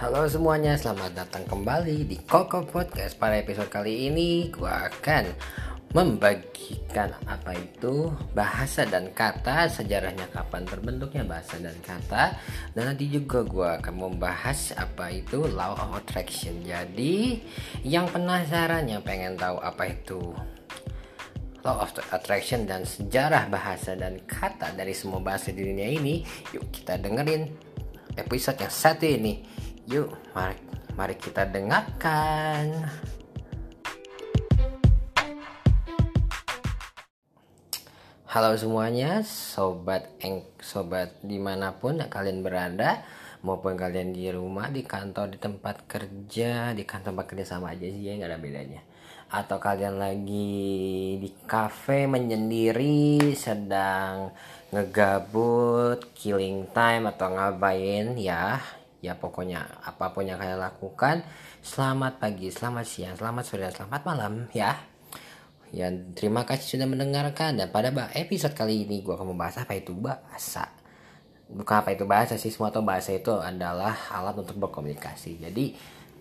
Halo 0.00 0.24
semuanya, 0.24 0.80
selamat 0.80 1.12
datang 1.12 1.44
kembali 1.44 2.08
di 2.08 2.16
Koko 2.24 2.64
Podcast. 2.64 3.20
Pada 3.20 3.36
episode 3.36 3.68
kali 3.68 4.08
ini, 4.08 4.48
gue 4.48 4.64
akan 4.64 5.28
membagikan 5.92 7.12
apa 7.28 7.52
itu 7.52 8.08
bahasa 8.32 8.88
dan 8.88 9.12
kata, 9.12 9.68
sejarahnya 9.68 10.24
kapan 10.32 10.64
terbentuknya 10.64 11.20
bahasa 11.28 11.60
dan 11.60 11.76
kata, 11.84 12.32
dan 12.72 12.82
nanti 12.88 13.12
juga 13.12 13.44
gue 13.44 13.68
akan 13.76 13.94
membahas 14.08 14.72
apa 14.80 15.12
itu 15.12 15.44
Law 15.52 15.76
of 15.76 15.92
Attraction. 15.92 16.64
Jadi, 16.64 17.44
yang 17.84 18.08
penasaran, 18.08 18.88
yang 18.88 19.04
pengen 19.04 19.36
tahu 19.36 19.60
apa 19.60 19.84
itu 19.84 20.32
Law 21.60 21.76
of 21.76 21.92
Attraction 22.08 22.64
dan 22.64 22.88
sejarah 22.88 23.52
bahasa 23.52 23.92
dan 24.00 24.16
kata 24.24 24.72
dari 24.72 24.96
semua 24.96 25.20
bahasa 25.20 25.52
di 25.52 25.60
dunia 25.60 25.92
ini, 25.92 26.24
yuk 26.56 26.72
kita 26.72 26.96
dengerin 26.96 27.52
episode 28.16 28.64
yang 28.64 28.72
satu 28.72 29.04
ini. 29.04 29.60
Yuk, 29.90 30.06
mari, 30.38 30.54
mari 30.94 31.18
kita 31.18 31.50
dengarkan. 31.50 32.86
Halo 38.30 38.54
semuanya, 38.54 39.26
sobat 39.26 40.06
eng, 40.22 40.46
sobat 40.62 41.18
di 41.26 41.42
mana 41.42 41.74
pun 41.74 41.98
kalian 42.06 42.46
berada, 42.46 43.02
maupun 43.42 43.74
kalian 43.74 44.14
di 44.14 44.30
rumah, 44.30 44.70
di 44.70 44.86
kantor, 44.86 45.34
di 45.34 45.42
tempat 45.42 45.82
kerja, 45.90 46.70
di 46.70 46.86
kantor 46.86 47.10
tempat 47.10 47.26
kerja 47.26 47.58
sama 47.58 47.74
aja 47.74 47.90
sih 47.90 48.06
ya 48.06 48.14
nggak 48.14 48.30
ada 48.30 48.38
bedanya. 48.38 48.86
Atau 49.26 49.58
kalian 49.58 49.98
lagi 49.98 51.18
di 51.18 51.34
cafe 51.50 52.06
menyendiri, 52.06 53.34
sedang 53.34 54.30
ngegabut, 54.70 56.14
killing 56.14 56.70
time 56.70 57.10
atau 57.10 57.34
ngapain 57.34 58.14
ya, 58.14 58.62
ya 59.00 59.16
pokoknya 59.16 59.80
apa 59.84 60.12
pun 60.12 60.28
yang 60.28 60.36
kalian 60.36 60.60
lakukan, 60.60 61.24
selamat 61.64 62.20
pagi, 62.20 62.52
selamat 62.52 62.84
siang, 62.84 63.16
selamat 63.16 63.44
sore, 63.44 63.68
selamat 63.72 64.02
malam 64.04 64.32
ya. 64.52 64.76
Ya, 65.70 65.86
terima 66.18 66.42
kasih 66.42 66.76
sudah 66.76 66.88
mendengarkan 66.90 67.54
dan 67.54 67.70
pada 67.70 67.94
episode 68.18 68.58
kali 68.58 68.90
ini 68.90 69.06
gue 69.06 69.14
akan 69.14 69.32
membahas 69.32 69.62
apa 69.62 69.78
itu 69.78 69.94
bahasa. 69.94 70.66
Bukan 71.46 71.76
apa 71.82 71.94
itu 71.94 72.04
bahasa 72.10 72.34
sih, 72.34 72.50
semua 72.50 72.74
tahu 72.74 72.82
bahasa 72.82 73.14
itu 73.14 73.30
adalah 73.38 73.94
alat 74.10 74.34
untuk 74.34 74.58
berkomunikasi. 74.58 75.38
Jadi 75.38 75.78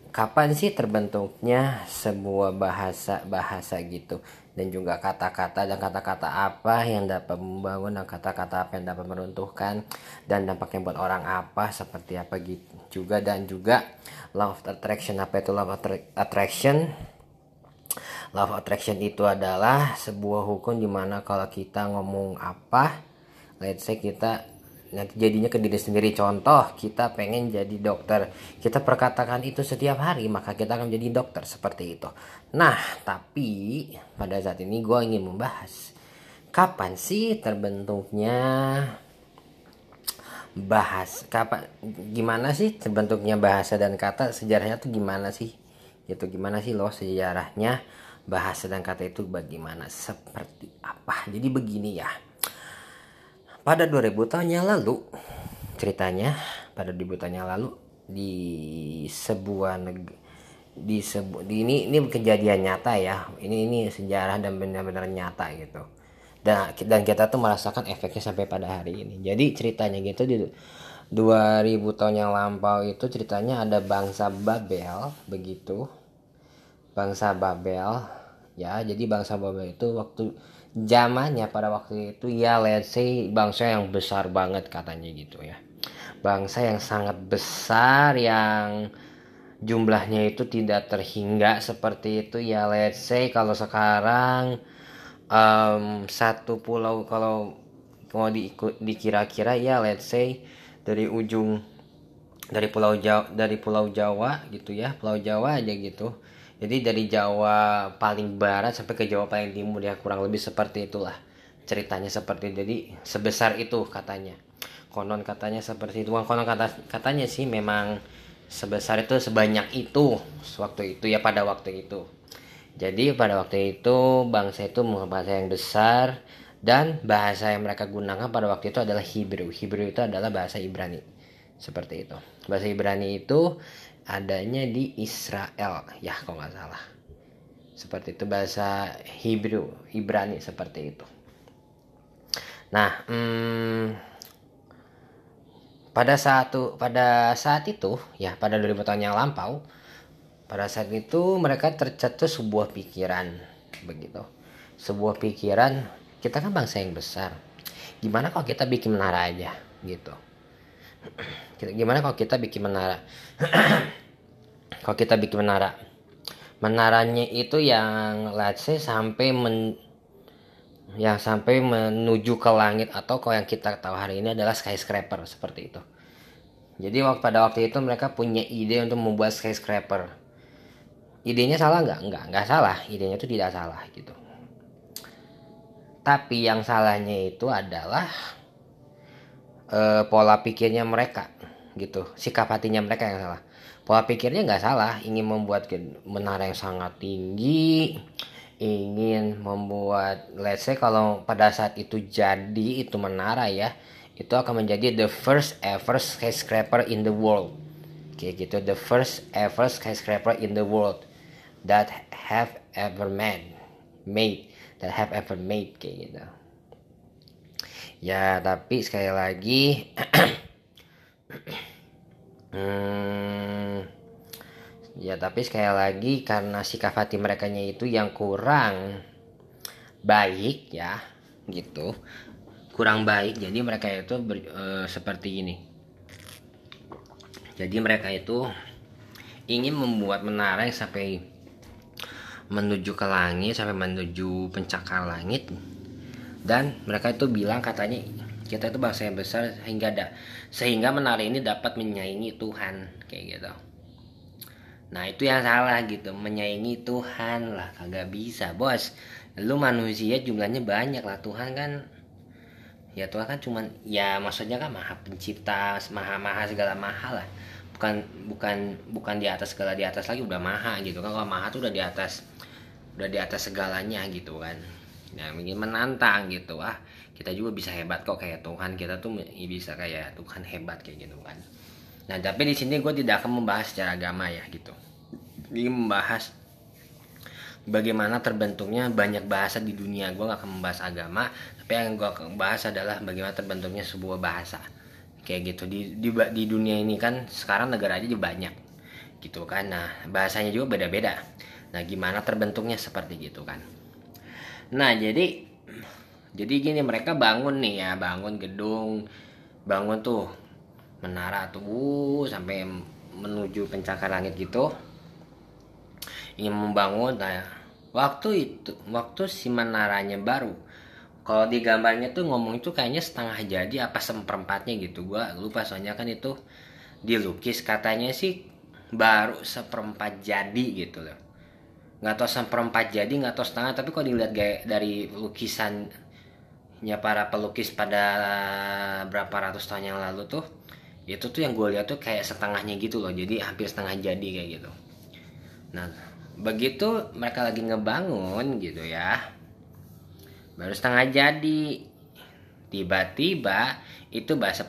kapan 0.09 0.53
sih 0.53 0.73
terbentuknya 0.73 1.85
sebuah 1.85 2.57
bahasa 2.57 3.21
bahasa 3.25 3.77
gitu 3.85 4.21
dan 4.59 4.75
juga 4.75 4.99
kata-kata 4.99 5.63
dan 5.63 5.79
kata-kata 5.79 6.27
apa 6.27 6.83
yang 6.83 7.07
dapat 7.07 7.39
membangun 7.39 7.95
dan 7.95 8.03
kata-kata 8.03 8.67
apa 8.67 8.75
yang 8.75 8.91
dapat 8.91 9.07
meruntuhkan 9.07 9.87
dan 10.27 10.43
dampaknya 10.43 10.83
buat 10.83 10.99
orang 10.99 11.23
apa 11.23 11.71
seperti 11.71 12.19
apa 12.19 12.35
gitu 12.43 12.75
juga. 12.91 13.23
Dan 13.23 13.47
juga 13.47 13.87
love 14.35 14.59
attraction. 14.67 15.15
Apa 15.23 15.39
itu 15.39 15.55
love 15.55 15.71
attraction? 16.11 16.91
Love 18.35 18.59
attraction 18.59 18.99
itu 18.99 19.23
adalah 19.23 19.95
sebuah 19.95 20.43
hukum 20.43 20.75
di 20.75 20.91
mana 20.91 21.23
kalau 21.23 21.47
kita 21.47 21.87
ngomong 21.95 22.35
apa, 22.43 22.99
let's 23.63 23.87
say 23.87 23.95
kita 23.95 24.43
nanti 24.93 25.17
jadinya 25.17 25.49
ke 25.49 25.61
diri 25.61 25.79
sendiri. 25.79 26.09
Contoh, 26.13 26.73
kita 26.77 27.13
pengen 27.13 27.53
jadi 27.53 27.75
dokter. 27.77 28.29
Kita 28.57 28.81
perkatakan 28.81 29.41
itu 29.45 29.61
setiap 29.61 30.01
hari, 30.01 30.25
maka 30.27 30.57
kita 30.57 30.77
akan 30.77 30.89
menjadi 30.89 31.21
dokter 31.21 31.43
seperti 31.45 31.99
itu. 31.99 32.09
Nah, 32.57 32.77
tapi 33.05 33.85
pada 34.17 34.37
saat 34.41 34.61
ini 34.61 34.81
gue 34.81 34.99
ingin 35.05 35.23
membahas 35.25 35.93
kapan 36.49 36.97
sih 36.97 37.37
terbentuknya 37.37 38.37
bahas 40.57 41.23
kapan 41.29 41.69
gimana 42.11 42.51
sih 42.57 42.73
terbentuknya 42.75 43.37
bahasa 43.37 43.77
dan 43.77 43.95
kata 43.95 44.33
sejarahnya 44.33 44.81
tuh 44.81 44.89
gimana 44.89 45.29
sih 45.29 45.53
gitu 46.09 46.25
gimana 46.25 46.59
sih 46.59 46.73
loh 46.73 46.89
sejarahnya 46.89 47.85
bahasa 48.25 48.65
dan 48.65 48.81
kata 48.81 49.13
itu 49.13 49.25
bagaimana 49.29 49.87
seperti 49.87 50.69
apa 50.81 51.29
jadi 51.29 51.47
begini 51.47 52.01
ya 52.01 52.09
pada 53.63 53.85
2000 53.85 54.31
tahun 54.31 54.47
yang 54.49 54.65
lalu 54.65 55.03
ceritanya 55.79 56.35
pada 56.75 56.91
2000 56.91 57.21
tahun 57.21 57.33
yang 57.43 57.47
lalu 57.47 57.69
di 58.09 58.33
sebuah 59.07 59.77
negeri 59.79 60.19
di 60.79 61.03
sebu 61.03 61.43
di 61.43 61.67
ini 61.67 61.91
ini 61.91 62.07
kejadian 62.07 62.63
nyata 62.63 62.95
ya. 62.95 63.27
Ini 63.35 63.67
ini 63.67 63.79
sejarah 63.91 64.39
dan 64.39 64.55
benar-benar 64.55 65.05
nyata 65.11 65.51
gitu. 65.59 65.83
Dan 66.39 66.71
dan 66.87 67.03
kita 67.03 67.27
tuh 67.27 67.39
merasakan 67.43 67.83
efeknya 67.91 68.23
sampai 68.31 68.47
pada 68.47 68.79
hari 68.79 69.03
ini. 69.03 69.19
Jadi 69.19 69.51
ceritanya 69.51 69.99
gitu 69.99 70.23
di 70.23 70.35
2000 71.11 71.99
tahun 71.99 72.15
yang 72.15 72.31
lampau 72.31 72.85
itu 72.85 73.11
ceritanya 73.11 73.67
ada 73.67 73.83
bangsa 73.83 74.31
Babel 74.31 75.11
begitu. 75.27 75.91
Bangsa 76.95 77.35
Babel 77.35 78.07
ya 78.59 78.83
jadi 78.83 79.03
bangsa 79.07 79.39
Babel 79.39 79.71
itu 79.71 79.87
waktu 79.95 80.35
zamannya 80.85 81.49
pada 81.49 81.73
waktu 81.73 82.15
itu 82.15 82.29
ya 82.29 82.61
let's 82.61 82.93
say 82.93 83.27
bangsa 83.31 83.73
yang 83.73 83.89
besar 83.89 84.29
banget 84.29 84.69
katanya 84.69 85.09
gitu 85.11 85.41
ya. 85.43 85.57
Bangsa 86.19 86.67
yang 86.67 86.83
sangat 86.83 87.15
besar 87.25 88.19
yang 88.19 88.91
jumlahnya 89.59 90.31
itu 90.31 90.47
tidak 90.47 90.87
terhingga 90.87 91.59
seperti 91.59 92.27
itu 92.27 92.39
ya 92.39 92.71
let's 92.71 93.03
say 93.03 93.27
kalau 93.27 93.51
sekarang 93.51 94.63
um, 95.27 96.07
satu 96.07 96.63
pulau 96.63 97.03
kalau 97.03 97.59
mau 98.15 98.31
diikut 98.31 98.79
dikira-kira 98.79 99.59
ya 99.59 99.83
let's 99.83 100.07
say 100.07 100.41
dari 100.87 101.11
ujung 101.11 101.59
dari 102.49 102.71
pulau 102.71 102.97
Jawa 102.97 103.29
dari 103.35 103.59
pulau 103.59 103.91
Jawa 103.91 104.47
gitu 104.49 104.73
ya 104.73 104.97
pulau 104.97 105.19
Jawa 105.19 105.61
aja 105.61 105.73
gitu 105.75 106.17
jadi 106.59 106.91
dari 106.91 107.07
Jawa 107.07 107.87
paling 107.95 108.35
barat 108.35 108.75
sampai 108.75 108.95
ke 108.99 109.07
Jawa 109.07 109.31
paling 109.31 109.55
timur 109.55 109.79
ya 109.79 109.95
kurang 109.95 110.19
lebih 110.27 110.39
seperti 110.43 110.91
itulah 110.91 111.15
ceritanya 111.69 112.09
seperti 112.09 112.49
jadi 112.51 112.77
sebesar 113.05 113.61
itu 113.61 113.85
katanya. 113.85 114.33
Konon 114.89 115.21
katanya 115.21 115.61
seperti 115.61 116.01
itu. 116.01 116.09
Konon 116.11 116.43
kata 116.43 116.89
katanya 116.89 117.29
sih 117.29 117.45
memang 117.45 118.01
sebesar 118.49 119.05
itu 119.05 119.21
sebanyak 119.21 119.69
itu 119.77 120.17
waktu 120.57 120.97
itu 120.97 121.05
ya 121.05 121.21
pada 121.21 121.45
waktu 121.45 121.85
itu. 121.85 122.09
Jadi 122.73 123.13
pada 123.13 123.37
waktu 123.37 123.77
itu 123.77 124.25
bangsa 124.27 124.65
itu 124.65 124.81
bahasa 125.05 125.37
yang 125.37 125.47
besar 125.53 126.25
dan 126.59 126.97
bahasa 127.05 127.53
yang 127.53 127.63
mereka 127.63 127.85
gunakan 127.85 128.33
pada 128.33 128.49
waktu 128.49 128.73
itu 128.73 128.81
adalah 128.81 129.05
Hebrew. 129.05 129.53
Hebrew 129.53 129.93
itu 129.93 130.01
adalah 130.01 130.33
bahasa 130.33 130.57
Ibrani. 130.57 130.99
Seperti 131.61 132.09
itu. 132.09 132.17
Bahasa 132.49 132.65
Ibrani 132.65 133.21
itu 133.21 133.61
adanya 134.09 134.65
di 134.65 134.97
Israel. 134.97 135.85
Ya 136.01 136.17
kalau 136.25 136.41
nggak 136.41 136.53
salah. 136.57 136.83
Seperti 137.77 138.17
itu 138.17 138.25
bahasa 138.25 138.97
Hebrew 139.05 139.69
Ibrani 139.93 140.41
seperti 140.41 140.79
itu. 140.89 141.05
Nah 142.73 143.05
hmm, 143.05 143.85
pada 145.93 146.17
saat 146.17 146.51
pada 146.75 147.37
saat 147.37 147.69
itu 147.69 148.01
ya 148.17 148.33
pada 148.35 148.57
2000 148.57 148.83
tahun 148.83 149.05
yang 149.05 149.15
lampau 149.15 149.61
pada 150.49 150.65
saat 150.65 150.89
itu 150.89 151.37
mereka 151.37 151.71
tercetus 151.77 152.41
sebuah 152.41 152.73
pikiran 152.73 153.37
begitu. 153.85 154.25
Sebuah 154.81 155.21
pikiran 155.21 155.85
kita 156.19 156.41
kan 156.41 156.51
bangsa 156.51 156.81
yang 156.81 156.91
besar. 156.97 157.31
Gimana 158.01 158.33
kalau 158.33 158.43
kita 158.43 158.65
bikin 158.65 158.97
menara 158.97 159.29
aja 159.29 159.53
gitu 159.85 160.28
gimana 161.59 161.99
kalau 161.99 162.15
kita 162.15 162.35
bikin 162.39 162.63
menara? 162.63 163.03
Kalau 164.79 164.95
kita 164.95 165.19
bikin 165.19 165.43
menara. 165.43 165.75
Menaranya 166.63 167.27
itu 167.27 167.59
yang 167.59 168.31
let's 168.31 168.63
say 168.63 168.79
sampai 168.79 169.35
men 169.35 169.75
yang 170.95 171.19
sampai 171.19 171.61
menuju 171.61 172.39
ke 172.41 172.49
langit 172.49 172.89
atau 172.95 173.21
kalau 173.21 173.37
yang 173.37 173.45
kita 173.45 173.77
tahu 173.77 173.93
hari 173.93 174.23
ini 174.23 174.33
adalah 174.33 174.57
skyscraper 174.57 175.21
seperti 175.27 175.69
itu. 175.69 175.81
Jadi 176.79 176.97
waktu 177.03 177.21
pada 177.21 177.43
waktu 177.43 177.69
itu 177.69 177.77
mereka 177.83 178.15
punya 178.15 178.41
ide 178.41 178.79
untuk 178.81 178.97
membuat 178.97 179.35
skyscraper. 179.35 180.15
Idenya 181.27 181.59
salah 181.59 181.83
nggak? 181.83 181.99
Nggak 182.07 182.23
nggak 182.31 182.45
salah. 182.47 182.77
Idenya 182.87 183.19
itu 183.19 183.27
tidak 183.27 183.51
salah 183.51 183.83
gitu. 183.91 184.15
Tapi 186.01 186.47
yang 186.47 186.63
salahnya 186.63 187.35
itu 187.35 187.51
adalah 187.51 188.07
uh, 189.71 190.03
pola 190.09 190.41
pikirnya 190.41 190.85
mereka 190.85 191.29
gitu. 191.77 192.09
Sikap 192.19 192.49
hatinya 192.51 192.83
mereka 192.83 193.07
yang 193.07 193.19
salah. 193.21 193.41
Pola 193.85 194.05
pikirnya 194.05 194.45
nggak 194.45 194.61
salah 194.61 195.01
ingin 195.01 195.25
membuat 195.25 195.65
menara 196.05 196.45
yang 196.45 196.57
sangat 196.57 197.01
tinggi 197.01 197.97
ingin 198.59 199.39
membuat 199.39 200.27
let's 200.35 200.67
say 200.67 200.75
kalau 200.75 201.23
pada 201.23 201.47
saat 201.47 201.79
itu 201.79 202.03
jadi 202.11 202.83
itu 202.83 202.99
menara 202.99 203.47
ya 203.47 203.71
itu 204.19 204.35
akan 204.35 204.67
menjadi 204.67 204.91
the 204.91 205.07
first 205.07 205.55
ever 205.63 205.95
skyscraper 205.95 206.83
in 206.83 207.07
the 207.07 207.13
world. 207.13 207.55
Kayak 208.19 208.45
gitu. 208.45 208.57
The 208.59 208.75
first 208.75 209.23
ever 209.31 209.71
skyscraper 209.71 210.35
in 210.35 210.59
the 210.59 210.67
world 210.67 211.07
that 211.63 211.87
have 212.11 212.59
ever 212.75 213.07
made 213.07 213.55
made 214.07 214.47
that 214.79 214.91
have 214.95 215.11
ever 215.11 215.35
made 215.35 215.75
kayak 215.79 216.09
gitu 216.09 216.23
ya 217.99 218.39
tapi 218.39 218.79
sekali 218.79 219.11
lagi 219.11 219.91
hmm, 222.55 223.75
ya 224.99 225.15
tapi 225.19 225.43
sekali 225.43 225.67
lagi 225.67 226.23
karena 226.23 226.63
sikap 226.63 226.95
hati 226.95 227.19
mereka 227.19 227.47
itu 227.47 227.87
yang 227.87 228.15
kurang 228.15 229.03
baik 230.03 230.71
ya 230.71 230.99
gitu. 231.51 231.95
Kurang 232.71 233.03
baik 233.03 233.43
jadi 233.43 233.59
mereka 233.59 233.91
itu 233.91 234.15
ber, 234.23 234.39
e, 234.39 234.63
seperti 234.87 235.43
ini. 235.43 235.55
Jadi 237.59 237.75
mereka 237.83 238.07
itu 238.07 238.47
ingin 239.51 239.75
membuat 239.75 240.23
menara 240.23 240.63
yang 240.63 240.71
sampai 240.71 241.19
menuju 242.49 242.95
ke 242.95 243.05
langit 243.05 243.59
sampai 243.59 243.77
menuju 243.77 244.49
pencakar 244.49 245.05
langit 245.05 245.53
dan 246.43 246.79
mereka 246.87 247.11
itu 247.11 247.27
bilang 247.27 247.59
katanya 247.59 247.99
kita 248.49 248.73
itu 248.73 248.79
bangsa 248.81 249.05
yang 249.05 249.17
besar 249.19 249.53
sehingga 249.61 249.93
ada 249.93 250.05
sehingga 250.49 250.89
menara 250.89 251.21
ini 251.21 251.43
dapat 251.43 251.77
menyaingi 251.77 252.39
Tuhan 252.41 253.05
kayak 253.05 253.23
gitu. 253.37 253.51
Nah 254.89 255.05
itu 255.05 255.29
yang 255.29 255.45
salah 255.45 255.85
gitu 255.85 256.09
Menyaingi 256.17 256.81
Tuhan 256.81 257.53
lah 257.53 257.69
Kagak 257.77 258.09
bisa 258.09 258.57
bos. 258.57 258.97
Lu 259.37 259.53
manusia 259.61 260.17
jumlahnya 260.17 260.65
banyak 260.65 261.05
lah 261.05 261.21
Tuhan 261.21 261.53
kan 261.53 261.85
Ya 262.97 263.05
Tuhan 263.05 263.29
kan 263.29 263.37
cuman 263.37 263.69
Ya 263.85 264.17
maksudnya 264.17 264.57
kan 264.57 264.73
maha 264.73 264.97
pencipta 265.05 265.77
Maha-maha 265.93 266.49
segala 266.49 266.73
maha 266.73 267.21
lah. 267.21 267.27
Bukan 267.77 268.01
bukan 268.33 268.57
bukan 268.89 269.21
di 269.21 269.29
atas 269.29 269.53
segala 269.53 269.77
di 269.77 269.85
atas 269.85 270.09
lagi 270.09 270.25
udah 270.25 270.41
maha 270.41 270.81
gitu 270.81 271.05
kan. 271.05 271.13
Kalau 271.13 271.29
maha 271.29 271.53
tuh 271.53 271.61
udah 271.61 271.69
di 271.69 271.85
atas 271.85 272.25
Udah 272.97 273.05
di 273.13 273.21
atas 273.21 273.45
segalanya 273.45 274.09
gitu 274.09 274.41
kan 274.41 274.57
Nah 275.17 275.33
ingin 275.33 275.57
menantang 275.57 276.29
gitu 276.29 276.61
ah 276.61 276.77
kita 277.17 277.33
juga 277.35 277.51
bisa 277.51 277.71
hebat 277.73 278.05
kok 278.05 278.19
kayak 278.21 278.45
Tuhan 278.45 278.77
kita 278.79 279.01
tuh 279.01 279.17
bisa 279.49 279.73
kayak 279.75 280.15
Tuhan 280.15 280.41
hebat 280.45 280.79
kayak 280.85 281.09
gitu 281.09 281.17
kan 281.25 281.35
Nah, 282.09 282.17
tapi 282.17 282.41
di 282.49 282.57
sini 282.57 282.81
gue 282.81 282.93
tidak 283.05 283.21
akan 283.21 283.41
membahas 283.41 283.69
secara 283.69 283.93
agama 283.93 284.25
ya 284.33 284.41
gitu. 284.49 284.73
Ini 285.53 285.69
membahas 285.69 286.33
bagaimana 287.69 288.17
terbentuknya 288.17 288.89
banyak 288.89 289.29
bahasa 289.29 289.61
di 289.61 289.77
dunia. 289.77 290.09
Gue 290.17 290.25
gak 290.25 290.41
akan 290.41 290.57
membahas 290.57 290.81
agama, 290.81 291.29
tapi 291.61 291.77
yang 291.77 292.01
gue 292.01 292.09
akan 292.09 292.33
bahas 292.33 292.65
adalah 292.65 292.97
bagaimana 292.97 293.37
terbentuknya 293.37 293.85
sebuah 293.85 294.17
bahasa. 294.17 294.57
Kayak 295.21 295.53
gitu 295.53 295.63
di, 295.69 295.79
di 296.01 296.09
di 296.09 296.43
dunia 296.49 296.81
ini 296.81 296.97
kan 296.97 297.29
sekarang 297.29 297.69
negara 297.69 298.01
aja 298.01 298.09
banyak 298.09 298.53
gitu 299.21 299.45
kan. 299.45 299.69
Nah, 299.69 300.09
bahasanya 300.09 300.49
juga 300.49 300.81
beda-beda. 300.81 301.13
Nah, 301.77 301.85
gimana 301.85 302.25
terbentuknya 302.25 302.81
seperti 302.81 303.21
gitu 303.21 303.45
kan. 303.45 303.61
Nah, 304.69 304.93
jadi 304.93 305.49
jadi 306.37 306.53
gini 306.61 306.81
mereka 306.85 307.17
bangun 307.17 307.57
nih 307.57 307.73
ya, 307.81 307.91
bangun 307.97 308.37
gedung, 308.37 309.09
bangun 309.65 309.97
tuh 310.05 310.29
menara 311.01 311.49
tuh 311.49 312.29
sampai 312.29 312.69
menuju 313.17 313.65
pencakar 313.65 314.13
langit 314.13 314.37
gitu. 314.37 314.69
Ingin 316.37 316.53
membangun 316.53 317.17
nah 317.17 317.43
waktu 317.89 318.29
itu 318.45 318.71
waktu 318.93 319.25
si 319.25 319.49
menaranya 319.49 320.21
baru 320.21 320.53
kalau 321.25 321.49
di 321.49 321.59
gambarnya 321.65 322.13
tuh 322.13 322.29
ngomong 322.29 322.61
itu 322.61 322.69
kayaknya 322.69 323.01
setengah 323.01 323.37
jadi 323.45 323.75
apa 323.89 323.97
seperempatnya 323.97 324.77
gitu. 324.85 325.09
Gua 325.09 325.33
lupa 325.33 325.65
soalnya 325.65 325.97
kan 325.97 326.05
itu 326.05 326.37
dilukis 327.01 327.65
katanya 327.65 328.13
sih 328.13 328.45
baru 328.93 329.41
seperempat 329.41 330.21
jadi 330.21 330.65
gitu 330.85 331.05
loh 331.05 331.28
nggak 331.99 332.15
tahu 332.15 332.29
seperempat 332.31 332.95
jadi 332.95 333.09
nggak 333.09 333.35
tahu 333.35 333.45
setengah. 333.47 333.71
Tapi 333.75 333.89
kalau 333.91 334.05
dilihat 334.07 334.31
gaya 334.31 334.63
dari 334.63 335.07
lukisannya 335.11 336.95
para 337.03 337.27
pelukis 337.27 337.75
pada 337.75 338.03
berapa 339.07 339.51
ratus 339.51 339.67
tahun 339.67 339.95
yang 339.95 339.99
lalu 339.99 340.27
tuh 340.27 340.43
itu 341.09 341.25
tuh 341.25 341.41
yang 341.41 341.57
gue 341.57 341.73
lihat 341.73 341.89
tuh 341.89 341.97
kayak 341.97 342.21
setengahnya 342.21 342.77
gitu 342.77 343.01
loh. 343.01 343.09
Jadi 343.09 343.41
hampir 343.41 343.65
setengah 343.65 343.97
jadi 343.99 344.27
kayak 344.39 344.49
gitu. 344.61 344.71
Nah 345.75 345.89
begitu 346.39 347.11
mereka 347.19 347.43
lagi 347.43 347.59
ngebangun 347.59 348.63
gitu 348.63 348.79
ya 348.83 349.19
baru 350.55 350.71
setengah 350.71 351.05
jadi. 351.11 351.63
Tiba-tiba 352.69 353.81
itu 354.13 354.37
bahasa 354.37 354.61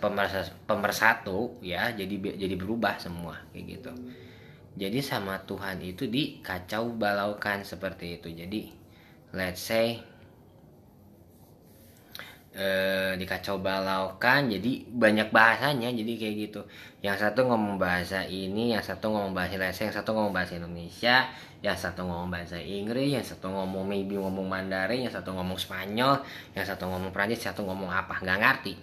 pemersatu 0.65 1.61
ya 1.61 1.93
jadi 1.93 2.17
jadi 2.37 2.55
berubah 2.56 2.97
semua 2.97 3.37
kayak 3.53 3.76
gitu 3.76 3.93
jadi 4.79 5.03
sama 5.03 5.43
Tuhan 5.43 5.83
itu 5.83 6.07
dikacau 6.07 6.95
balaukan 6.95 7.67
seperti 7.67 8.23
itu. 8.23 8.31
Jadi 8.31 8.71
let's 9.35 9.67
say 9.67 9.99
e, 12.55 12.67
dikacau 13.19 13.59
balaukan 13.59 14.47
jadi 14.47 14.87
banyak 14.87 15.35
bahasanya 15.35 15.91
jadi 15.91 16.13
kayak 16.15 16.35
gitu. 16.47 16.61
Yang 17.03 17.27
satu 17.27 17.51
ngomong 17.51 17.83
bahasa 17.83 18.23
ini 18.23 18.71
yang 18.71 18.83
satu 18.83 19.11
ngomong 19.11 19.35
bahasa 19.35 19.59
Indonesia 19.59 19.85
yang 19.91 19.97
satu 19.99 20.11
ngomong 20.15 20.35
bahasa 20.35 20.55
Indonesia 20.55 21.17
yang 21.61 21.77
satu 21.77 22.01
ngomong 22.07 22.31
bahasa 22.31 22.57
Inggris 22.57 23.11
yang 23.13 23.27
satu 23.27 23.47
ngomong 23.51 23.85
maybe 23.85 24.17
ngomong 24.17 24.47
Mandarin 24.47 25.03
yang 25.03 25.13
satu 25.13 25.35
ngomong 25.35 25.59
Spanyol 25.59 26.23
yang 26.55 26.65
satu 26.65 26.87
ngomong 26.87 27.11
Prancis 27.11 27.43
satu 27.43 27.67
ngomong 27.67 27.91
apa 27.91 28.23
nggak 28.23 28.39
ngerti. 28.39 28.75